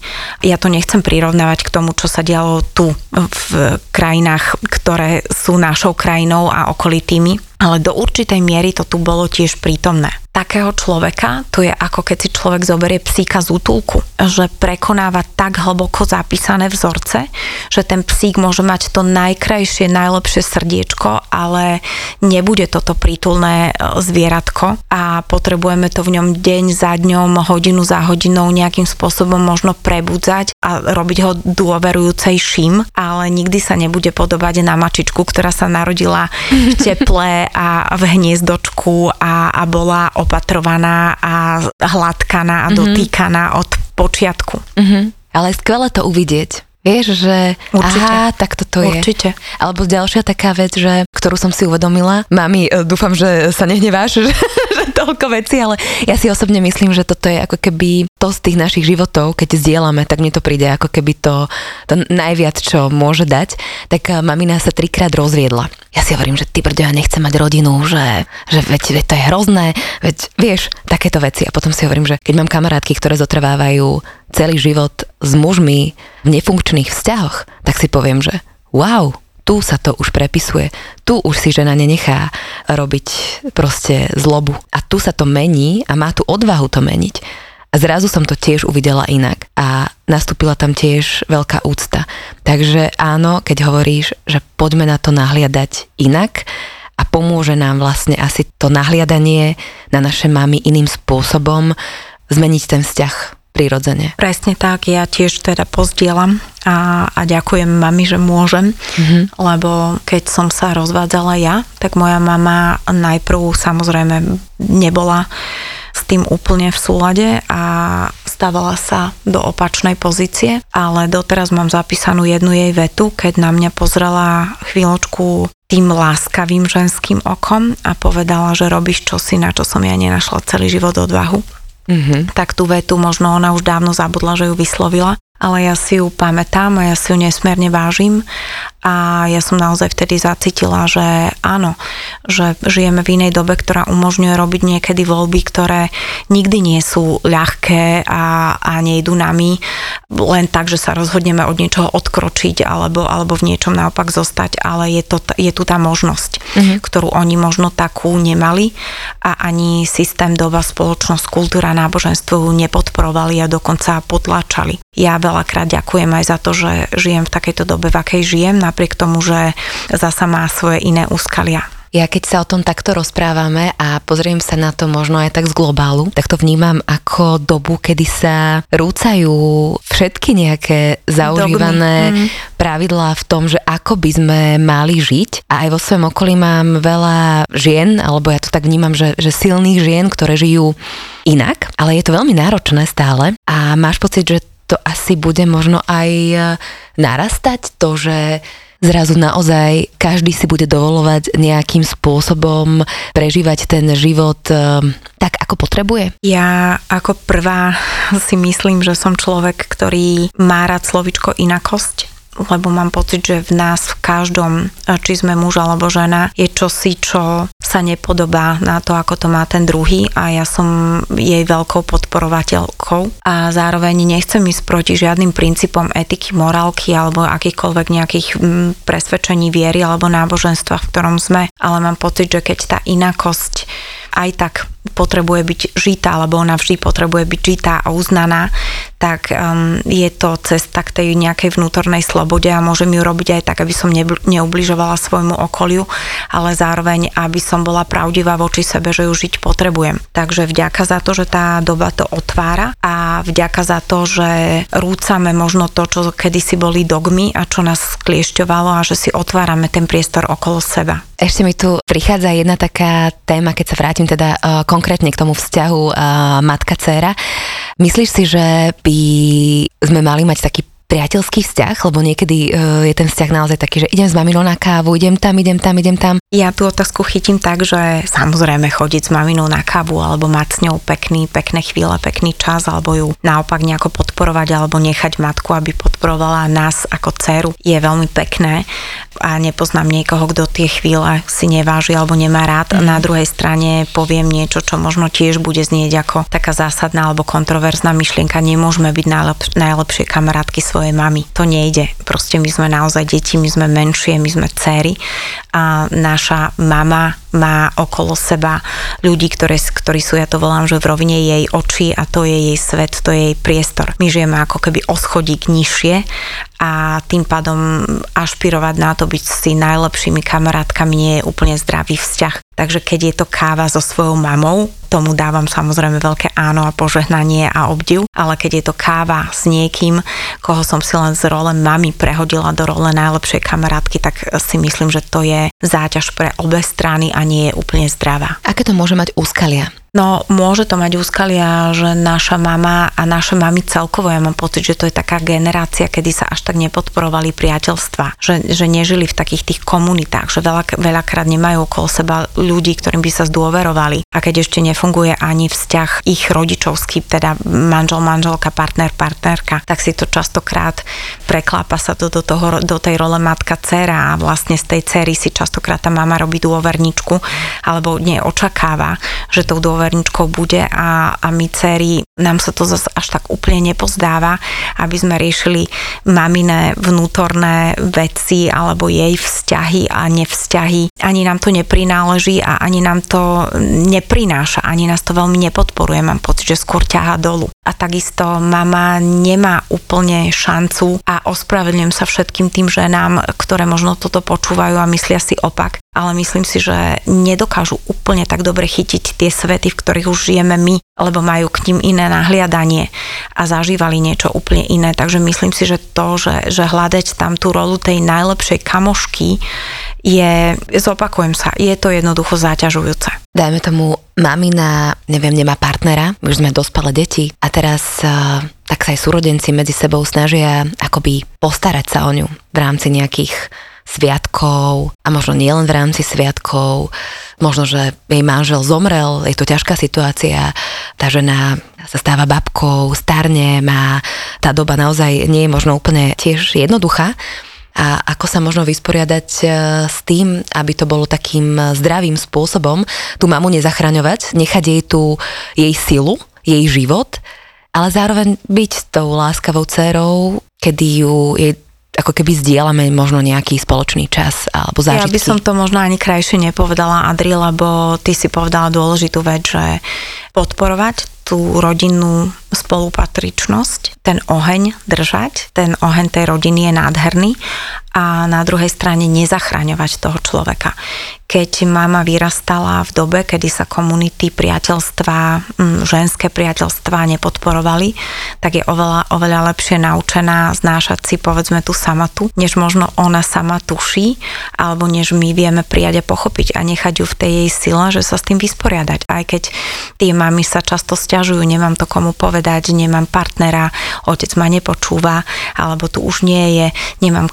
[0.44, 5.94] ja to nechcem prirovnávať k tomu, čo sa dialo tu v krajinách, ktoré sú našou
[5.96, 10.12] krajinou a okolitými, ale do určitej miery to tu bolo tiež prítomné.
[10.34, 15.62] Takého človeka, to je ako keď si človek zoberie psíka z útulku, že prekonáva tak
[15.62, 17.30] hlboko zapísané vzorce,
[17.70, 21.86] že ten psík môže mať to najkrajšie, najlepšie srdiečko, ale
[22.26, 28.02] nebude toto prítulné e, zvieratko a potrebujeme to v ňom deň za dňom, hodinu za
[28.02, 34.74] hodinou nejakým spôsobom možno prebudzať a robiť ho dôverujúcejším, ale nikdy sa nebude podobať na
[34.82, 42.66] mačičku, ktorá sa narodila v teple a v hniezdočku a, a bola opatrovaná a hladkaná
[42.66, 42.80] a mm-hmm.
[42.82, 44.58] dotýkaná od počiatku.
[44.76, 45.04] Mm-hmm.
[45.34, 46.73] Ale skvelé to uvidieť.
[46.84, 48.04] Vieš, že Určite.
[48.04, 49.00] aha, tak toto je.
[49.00, 49.32] Určite.
[49.56, 52.28] Alebo ďalšia taká vec, že, ktorú som si uvedomila.
[52.28, 54.36] Mami, e, dúfam, že sa nehneváš, že,
[54.76, 58.40] že toľko veci, ale ja si osobne myslím, že toto je ako keby to z
[58.44, 61.48] tých našich životov, keď zdieľame, tak mne to príde ako keby to,
[61.88, 63.56] to najviac, čo môže dať.
[63.88, 65.72] Tak e, mamina sa trikrát rozviedla.
[65.96, 69.16] Ja si hovorím, že ty brďo, ja nechcem mať rodinu, že, že veď, veď to
[69.16, 69.68] je hrozné,
[70.04, 71.48] veď vieš, takéto veci.
[71.48, 74.04] A potom si hovorím, že keď mám kamarátky, ktoré zotrvávajú
[74.34, 75.94] celý život s mužmi
[76.26, 78.42] v nefunkčných vzťahoch, tak si poviem, že
[78.74, 79.14] wow,
[79.44, 80.72] tu sa to už prepisuje,
[81.04, 82.32] tu už si žena nenechá
[82.68, 83.08] robiť
[83.52, 84.56] proste zlobu.
[84.72, 87.16] A tu sa to mení a má tu odvahu to meniť.
[87.74, 92.06] A zrazu som to tiež uvidela inak a nastúpila tam tiež veľká úcta.
[92.46, 96.46] Takže áno, keď hovoríš, že poďme na to nahliadať inak
[96.96, 99.58] a pomôže nám vlastne asi to nahliadanie
[99.90, 101.74] na naše mamy iným spôsobom
[102.30, 104.18] zmeniť ten vzťah prirodzene.
[104.18, 109.38] Presne tak, ja tiež teda pozdielam a, a ďakujem mami, že môžem, mm-hmm.
[109.38, 115.30] lebo keď som sa rozvádzala ja, tak moja mama najprv samozrejme nebola
[115.94, 117.62] s tým úplne v súlade a
[118.26, 123.70] stávala sa do opačnej pozície, ale doteraz mám zapísanú jednu jej vetu, keď na mňa
[123.70, 129.94] pozrela chvíľočku tým láskavým ženským okom a povedala, že robíš čosi, na čo som ja
[129.94, 132.36] nenašla celý život odvahu mm-hmm.
[132.36, 136.08] tak tú vetu možno ona už dávno zabudla, že ju vyslovila, ale ja si ju
[136.08, 138.24] pamätám a ja si ju nesmierne vážim
[138.84, 141.80] a ja som naozaj vtedy zacítila, že áno,
[142.28, 145.88] že žijeme v inej dobe, ktorá umožňuje robiť niekedy voľby, ktoré
[146.28, 149.60] nikdy nie sú ľahké a, a nejdu nami
[150.12, 154.92] len tak, že sa rozhodneme od niečoho odkročiť alebo, alebo v niečom naopak zostať, ale
[155.00, 156.78] je, to, je tu tá možnosť, mm-hmm.
[156.84, 158.76] ktorú oni možno takú nemali
[159.24, 164.83] a ani systém, doba, spoločnosť, kultúra, náboženstvo nepodporovali a dokonca potláčali.
[164.94, 168.94] Ja veľakrát ďakujem aj za to, že žijem v takejto dobe, v akej žijem, napriek
[168.94, 169.58] tomu, že
[169.90, 171.66] zasa má svoje iné úskalia.
[171.94, 175.46] Ja keď sa o tom takto rozprávame a pozriem sa na to možno aj tak
[175.46, 179.30] z globálu, tak to vnímam ako dobu, kedy sa rúcajú
[179.78, 182.28] všetky nejaké zaužívané mm.
[182.58, 185.46] pravidlá v tom, že ako by sme mali žiť.
[185.54, 189.30] A aj vo svojom okolí mám veľa žien, alebo ja to tak vnímam, že, že
[189.30, 190.74] silných žien, ktoré žijú
[191.30, 194.42] inak, ale je to veľmi náročné stále a máš pocit, že
[194.74, 196.10] to asi bude možno aj
[196.98, 198.42] narastať, to, že
[198.84, 202.84] zrazu naozaj každý si bude dovolovať nejakým spôsobom
[203.16, 204.84] prežívať ten život eh,
[205.18, 206.12] tak, ako potrebuje?
[206.20, 207.80] Ja ako prvá
[208.28, 213.52] si myslím, že som človek, ktorý má rád slovičko inakosť lebo mám pocit, že v
[213.58, 214.52] nás, v každom,
[215.02, 219.46] či sme muž alebo žena, je čosi, čo sa nepodobá na to, ako to má
[219.50, 223.26] ten druhý a ja som jej veľkou podporovateľkou.
[223.26, 229.82] A zároveň nechcem ísť proti žiadnym princípom etiky, morálky alebo akýchkoľvek nejakých mm, presvedčení viery
[229.82, 233.66] alebo náboženstva, v ktorom sme, ale mám pocit, že keď tá inakosť
[234.14, 234.54] aj tak
[234.94, 238.54] potrebuje byť žitá, alebo ona vždy potrebuje byť žitá a uznaná,
[239.02, 243.42] tak um, je to cesta k tej nejakej vnútornej slobode a môžem ju robiť aj
[243.48, 245.88] tak, aby som neubližovala svojmu okoliu,
[246.32, 250.00] ale zároveň, aby som bola pravdivá voči sebe, že ju žiť potrebujem.
[250.12, 254.32] Takže vďaka za to, že tá doba to otvára a vďaka za to, že
[254.72, 259.68] rúcame možno to, čo kedysi boli dogmy a čo nás skliešťovalo a že si otvárame
[259.68, 261.04] ten priestor okolo seba.
[261.24, 265.32] Ešte mi tu prichádza jedna taká téma, keď sa vrátim teda uh, konkrétne k tomu
[265.32, 267.16] vzťahu uh, matka-céra.
[267.80, 269.00] Myslíš si, že by
[269.88, 273.92] sme mali mať taký priateľský vzťah, lebo niekedy uh, je ten vzťah naozaj taký, že
[273.92, 276.16] idem s maminou na kávu, idem tam, idem tam, idem tam.
[276.34, 280.60] Ja tú otázku chytím tak, že samozrejme chodiť s maminou na kávu alebo mať s
[280.66, 285.74] ňou pekný, pekné chvíle, pekný čas, alebo ju naopak nejako podporovať alebo nechať matku, aby
[285.74, 288.66] podporovala nás ako dceru je veľmi pekné
[289.22, 292.76] a nepoznám niekoho, kto tie chvíle si neváži alebo nemá rád.
[292.78, 292.86] Mm.
[292.86, 297.94] Na druhej strane poviem niečo, čo možno tiež bude znieť ako taká zásadná alebo kontroverzná
[297.94, 298.42] myšlienka.
[298.42, 301.22] Nemôžeme byť najlep- najlepšie kamarátky svojej mamy.
[301.38, 301.86] To nejde.
[302.02, 304.98] Proste my sme naozaj deti, my sme menšie, my sme céry
[305.54, 308.62] a naša mama má okolo seba
[309.02, 312.54] ľudí, ktoré, ktorí sú, ja to volám, že v rovine jej očí a to je
[312.54, 313.94] jej svet, to je jej priestor.
[313.98, 316.06] My žijeme ako keby o schodík nižšie
[316.62, 322.46] a tým pádom ašpirovať na to byť si najlepšími kamarátkami nie je úplne zdravý vzťah.
[322.54, 327.50] Takže keď je to káva so svojou mamou, tomu dávam samozrejme veľké áno a požehnanie
[327.50, 329.98] a obdiv, ale keď je to káva s niekým,
[330.46, 334.94] koho som si len z role mami prehodila do role najlepšej kamarátky, tak si myslím,
[334.94, 338.38] že to je záťaž pre obe strany a nie je úplne zdravá.
[338.46, 339.74] Aké to môže mať úskalia?
[339.94, 344.66] No, môže to mať úskalia, že naša mama a naše mami celkovo, ja mám pocit,
[344.66, 349.14] že to je taká generácia, kedy sa až tak nepodporovali priateľstva, že, že nežili v
[349.14, 354.02] takých tých komunitách, že veľa, veľakrát nemajú okolo seba ľudí, ktorým by sa zdôverovali.
[354.10, 359.94] A keď ešte nefunguje ani vzťah ich rodičovský, teda manžel, manželka, partner, partnerka, tak si
[359.94, 360.82] to častokrát
[361.30, 365.14] preklápa sa to do, toho, do tej role matka, dcera a vlastne z tej cery
[365.14, 367.14] si častokrát tá mama robí dôverničku
[367.70, 368.98] alebo neočakáva,
[369.30, 373.28] že tou dôver poverničkou bude a, a my dcery, nám sa to zase až tak
[373.28, 374.40] úplne nepozdáva,
[374.80, 375.68] aby sme riešili
[376.08, 381.04] maminé vnútorné veci alebo jej vzťahy a nevzťahy.
[381.04, 383.52] Ani nám to neprináleží a ani nám to
[383.92, 386.00] neprináša, ani nás to veľmi nepodporuje.
[386.00, 387.52] Mám pocit, že skôr ťaha dolu.
[387.68, 394.24] A takisto mama nemá úplne šancu a ospravedlňujem sa všetkým tým ženám, ktoré možno toto
[394.24, 399.30] počúvajú a myslia si opak, ale myslím si, že nedokážu úplne tak dobre chytiť tie
[399.30, 402.90] svety, v ktorých už žijeme my, lebo majú k ním iné nahliadanie
[403.38, 404.98] a zažívali niečo úplne iné.
[404.98, 409.38] Takže myslím si, že to, že, že hľadať tam tú rolu tej najlepšej kamošky
[410.02, 413.24] je, zopakujem sa, je to jednoducho záťažujúce.
[413.34, 418.94] Dajme tomu, mamina, neviem, nemá partnera, už sme dospelé deti a teraz uh, tak sa
[418.94, 423.34] aj súrodenci medzi sebou snažia akoby postarať sa o ňu v rámci nejakých
[423.84, 426.90] sviatkov a možno nielen v rámci sviatkov,
[427.44, 430.56] možno, že jej manžel zomrel, je to ťažká situácia,
[430.96, 434.00] tá žena sa stáva babkou, starne, má,
[434.40, 437.14] tá doba naozaj nie je možno úplne tiež jednoduchá,
[437.74, 439.46] a ako sa možno vysporiadať e,
[439.90, 442.86] s tým, aby to bolo takým zdravým spôsobom,
[443.18, 445.18] tú mamu nezachraňovať, nechať jej tú
[445.58, 447.18] jej silu, jej život,
[447.74, 451.58] ale zároveň byť tou láskavou dcerou, kedy ju jej
[451.94, 455.06] ako keby zdieľame možno nejaký spoločný čas alebo zážitky.
[455.06, 459.46] Ja by som to možno ani krajšie nepovedala, Adri, lebo ty si povedala dôležitú vec,
[459.46, 459.78] že
[460.34, 467.32] podporovať tú rodinnú spolupatričnosť, ten oheň držať, ten oheň tej rodiny je nádherný
[467.94, 470.74] a na druhej strane nezachraňovať toho človeka.
[471.30, 475.18] Keď mama vyrastala v dobe, kedy sa komunity priateľstva,
[475.58, 477.98] mm, ženské priateľstva nepodporovali,
[478.38, 483.58] tak je oveľa, oveľa lepšie naučená znášať si povedzme tú samotu, než možno ona sama
[483.62, 484.18] tuší,
[484.58, 488.06] alebo než my vieme prijať a pochopiť a nechať ju v tej jej sile, že
[488.06, 489.10] sa s tým vysporiadať.
[489.10, 489.50] Aj keď
[489.98, 493.74] tie mamy sa často stiažujú, nemám to komu povedať, nemám partnera,
[494.06, 495.26] otec ma nepočúva,
[495.58, 496.68] alebo tu už nie je,
[497.02, 497.26] nemám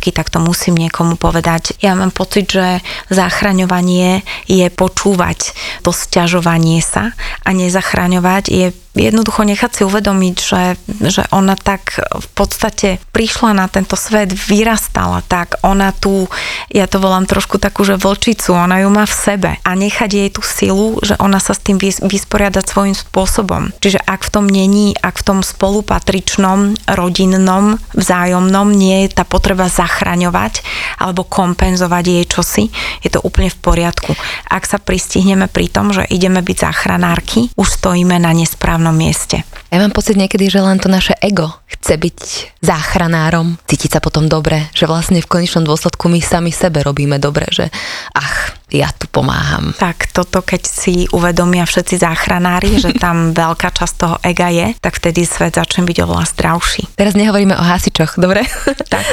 [0.00, 1.76] kamarátky, tak to musím niekomu povedať.
[1.84, 2.80] Ja mám pocit, že
[3.12, 5.52] zachraňovanie je počúvať
[5.84, 7.12] to sťažovanie sa
[7.44, 10.62] a nezachraňovať je jednoducho nechať si uvedomiť, že,
[11.06, 16.26] že ona tak v podstate prišla na tento svet, vyrastala tak, ona tu,
[16.74, 20.30] ja to volám trošku takú, že vlčicu, ona ju má v sebe a nechať jej
[20.34, 23.70] tú silu, že ona sa s tým vysporiadať svojím spôsobom.
[23.78, 29.70] Čiže ak v tom není, ak v tom spolupatričnom, rodinnom, vzájomnom nie je tá potreba
[29.90, 30.62] zachraňovať
[31.02, 32.64] alebo kompenzovať jej čosi,
[33.02, 34.14] je to úplne v poriadku.
[34.46, 39.42] Ak sa pristihneme pri tom, že ideme byť záchranárky, už stojíme na nesprávnom správnom mieste.
[39.70, 42.18] Ja mám pocit niekedy, že len to naše ego chce byť
[42.58, 47.46] záchranárom, cítiť sa potom dobre, že vlastne v konečnom dôsledku my sami sebe robíme dobre,
[47.54, 47.70] že
[48.10, 49.70] ach, ja tu pomáham.
[49.78, 54.98] Tak toto, keď si uvedomia všetci záchranári, že tam veľká časť toho ega je, tak
[54.98, 56.90] vtedy svet začne byť oveľa zdravší.
[56.98, 58.42] Teraz nehovoríme o hasičoch, dobre?
[58.90, 59.04] Tak.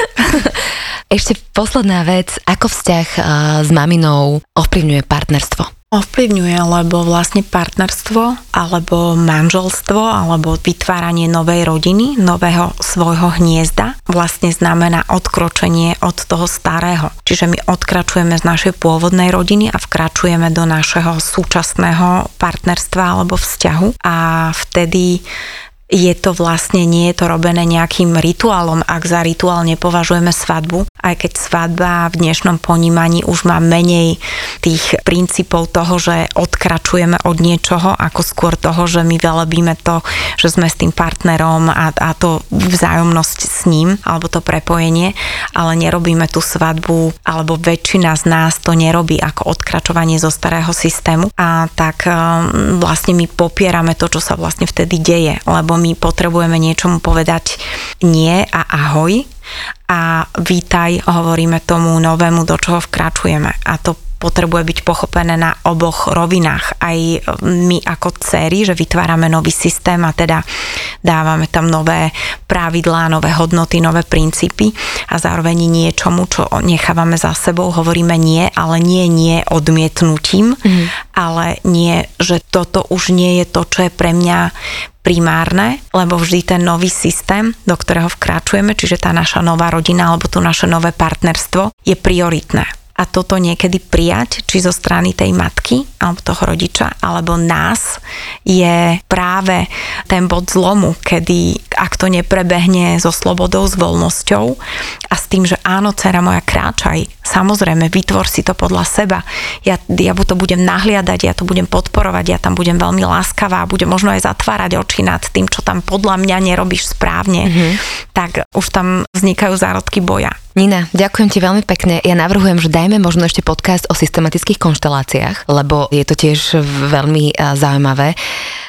[1.16, 3.08] Ešte posledná vec, ako vzťah
[3.64, 5.77] s maminou ovplyvňuje partnerstvo?
[5.88, 15.08] Ovplyvňuje, lebo vlastne partnerstvo alebo manželstvo alebo vytváranie novej rodiny, nového svojho hniezda vlastne znamená
[15.08, 17.08] odkročenie od toho starého.
[17.24, 24.04] Čiže my odkračujeme z našej pôvodnej rodiny a vkračujeme do našeho súčasného partnerstva alebo vzťahu
[24.04, 24.16] a
[24.52, 25.24] vtedy
[25.88, 31.14] je to vlastne, nie je to robené nejakým rituálom, ak za rituál nepovažujeme svadbu, aj
[31.16, 34.20] keď svadba v dnešnom ponímaní už má menej
[34.60, 40.04] tých princípov toho, že odkračujeme od niečoho, ako skôr toho, že my velebíme to,
[40.36, 45.16] že sme s tým partnerom a, a to vzájomnosť s ním, alebo to prepojenie,
[45.56, 51.32] ale nerobíme tú svadbu, alebo väčšina z nás to nerobí ako odkračovanie zo starého systému.
[51.40, 56.58] A tak um, vlastne my popierame to, čo sa vlastne vtedy deje, lebo my potrebujeme
[56.58, 57.56] niečomu povedať
[58.02, 59.22] nie a ahoj
[59.88, 63.64] a vítaj, hovoríme tomu novému, do čoho vkračujeme.
[63.64, 66.82] A to potrebuje byť pochopené na oboch rovinách.
[66.82, 66.98] Aj
[67.46, 70.42] my ako dcery, že vytvárame nový systém a teda
[71.00, 72.10] dávame tam nové
[72.50, 74.74] pravidlá, nové hodnoty, nové princípy
[75.08, 81.14] a zároveň niečomu, čo nechávame za sebou, hovoríme nie, ale nie nie odmietnutím, mm.
[81.14, 84.50] ale nie, že toto už nie je to, čo je pre mňa
[85.06, 90.28] primárne, lebo vždy ten nový systém, do ktorého vkračujeme, čiže tá naša nová rodina alebo
[90.28, 95.86] to naše nové partnerstvo je prioritné a toto niekedy prijať, či zo strany tej matky
[96.02, 98.02] alebo toho rodiča, alebo nás,
[98.42, 99.70] je práve
[100.10, 104.44] ten bod zlomu, kedy ak to neprebehne so slobodou, s voľnosťou
[105.08, 109.18] a s tým, že áno, dcera moja, kráčaj, samozrejme, vytvor si to podľa seba.
[109.62, 113.86] Ja, ja to budem nahliadať, ja to budem podporovať, ja tam budem veľmi láskavá, budem
[113.86, 117.72] možno aj zatvárať oči nad tým, čo tam podľa mňa nerobíš správne, mm-hmm.
[118.10, 120.34] tak už tam vznikajú zárodky boja.
[120.58, 122.02] Nina, ďakujem ti veľmi pekne.
[122.02, 126.58] Ja navrhujem, že dajme možno ešte podcast o systematických konšteláciách, lebo je to tiež
[126.90, 128.18] veľmi zaujímavé.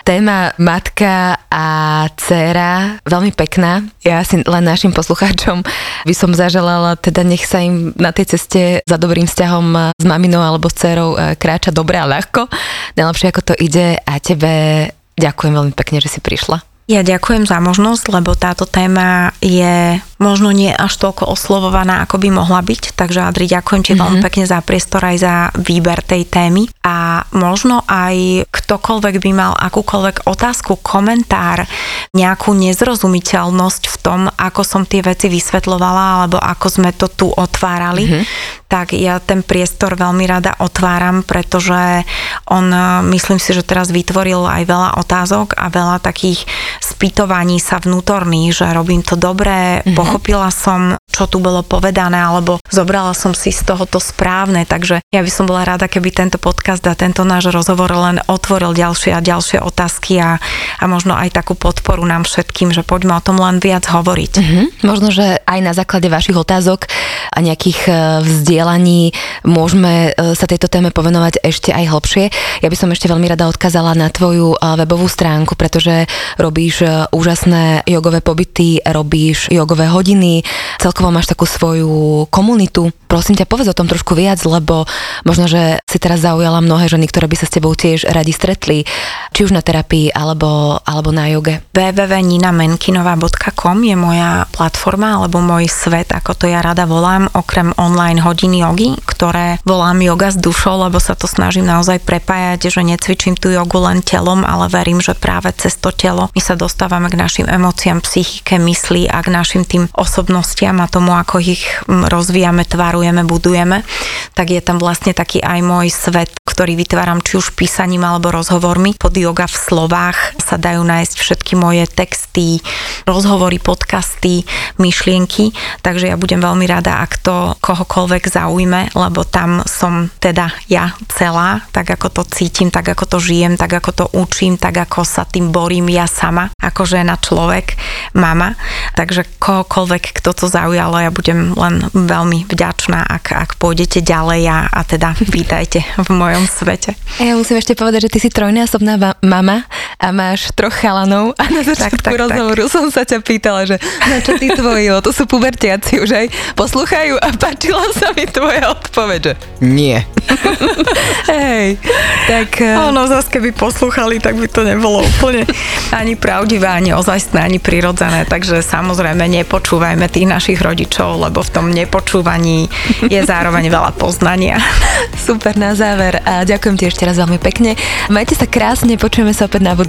[0.05, 1.65] Téma matka a
[2.13, 3.81] dcera, veľmi pekná.
[4.05, 5.65] Ja si len našim poslucháčom
[6.05, 10.45] by som zaželala, teda nech sa im na tej ceste za dobrým vzťahom s maminou
[10.45, 12.53] alebo s dcerou e, kráča dobre a ľahko.
[13.01, 14.85] Najlepšie ako to ide a tebe
[15.17, 16.61] ďakujem veľmi pekne, že si prišla.
[16.85, 22.29] Ja ďakujem za možnosť, lebo táto téma je možno nie až toľko oslovovaná, ako by
[22.29, 22.93] mohla byť.
[22.93, 24.03] Takže Adri, ďakujem ti mm-hmm.
[24.03, 26.67] veľmi pekne za priestor aj za výber tej témy.
[26.83, 31.63] A možno aj ktokoľvek by mal akúkoľvek otázku, komentár,
[32.11, 38.05] nejakú nezrozumiteľnosť v tom, ako som tie veci vysvetlovala, alebo ako sme to tu otvárali,
[38.05, 42.05] mm-hmm tak ja ten priestor veľmi rada otváram, pretože
[42.53, 42.69] on,
[43.09, 46.45] myslím si, že teraz vytvoril aj veľa otázok a veľa takých
[46.77, 49.97] spýtovaní sa vnútorných, že robím to dobre, mm-hmm.
[50.09, 55.05] Pochopila som, čo tu bolo povedané, alebo zobrala som si z toho to správne, takže
[55.13, 59.13] ja by som bola rada, keby tento podcast a tento náš rozhovor len otvoril ďalšie
[59.13, 60.41] a ďalšie otázky a,
[60.81, 64.33] a možno aj takú podporu nám všetkým, že poďme o tom len viac hovoriť.
[64.41, 64.65] Mm-hmm.
[64.81, 66.89] Možno, že aj na základe vašich otázok
[67.29, 67.91] a nejakých e,
[68.25, 69.13] vzdielaní
[69.45, 72.25] môžeme e, sa tejto téme povenovať ešte aj hlbšie.
[72.65, 76.09] Ja by som ešte veľmi rada odkázala na tvoju e, webovú stránku, pretože
[76.41, 76.81] robíš
[77.13, 80.47] úžasné jogové pobyty, robíš jogové hodiny,
[80.79, 82.95] celkovo máš takú svoju komunitu.
[83.11, 84.87] Prosím ťa, povedz o tom trošku viac, lebo
[85.27, 88.87] možno, že si teraz zaujala mnohé ženy, ktoré by sa s tebou tiež radi stretli,
[89.35, 91.59] či už na terapii alebo, alebo na joge.
[91.75, 98.61] www.ninamenkinová.com je moja platforma alebo môj svet, ako to ja rada volám, okrem online hodiny
[98.63, 103.49] jogy, ktoré volám yoga s dušou, lebo sa to snažím naozaj prepájať, že necvičím tú
[103.49, 107.49] jogu len telom, ale verím, že práve cez to telo my sa dostávame k našim
[107.49, 113.85] emóciám, psychike, mysli a k našim tým osobnostiam a tomu, ako ich rozvíjame, tvarujeme, budujeme,
[114.33, 118.97] tak je tam vlastne taký aj môj svet, ktorý vytváram či už písaním alebo rozhovormi.
[118.99, 122.59] Pod yoga v slovách sa dajú nájsť všetky moje texty,
[123.05, 124.43] rozhovory, podcasty,
[124.81, 130.93] myšlienky, takže ja budem veľmi rada, ak to kohokoľvek zaujme, lebo tam som teda ja
[131.07, 135.05] celá, tak ako to cítim, tak ako to žijem, tak ako to učím, tak ako
[135.05, 137.77] sa tým borím ja sama, ako žena, človek,
[138.15, 138.57] mama.
[138.95, 144.59] Takže kohokoľvek, kto to zaujalo, ja budem len veľmi vďačná, ak, ak pôjdete ďalej a,
[144.67, 146.97] a teda vítajte v mojom svete.
[147.21, 149.63] Ja musím ešte povedať, že ty si trojnásobná mama
[149.99, 152.71] a máš troch chalanov a na začiatku rozhovoru tak.
[152.71, 153.75] som sa ťa pýtala, že
[154.07, 156.25] na čo ty tvoji, to sú pubertiaci už aj
[156.55, 159.99] poslúchajú a páčila sa mi tvoja odpoveď, že nie.
[161.35, 161.83] Hej,
[162.31, 162.63] tak...
[162.63, 162.87] Uh...
[162.95, 165.43] Ono, zase keby poslúchali, tak by to nebolo úplne
[165.91, 171.75] ani pravdivé, ani ozajstné, ani prirodzené, takže samozrejme nepočúvajme tých našich rodičov, lebo v tom
[171.75, 172.71] nepočúvaní
[173.03, 174.63] je zároveň veľa poznania.
[175.19, 177.75] Super na záver a ďakujem ti ešte raz veľmi pekne.
[178.07, 179.88] Majte sa krásne, počujeme sa opäť na budúce.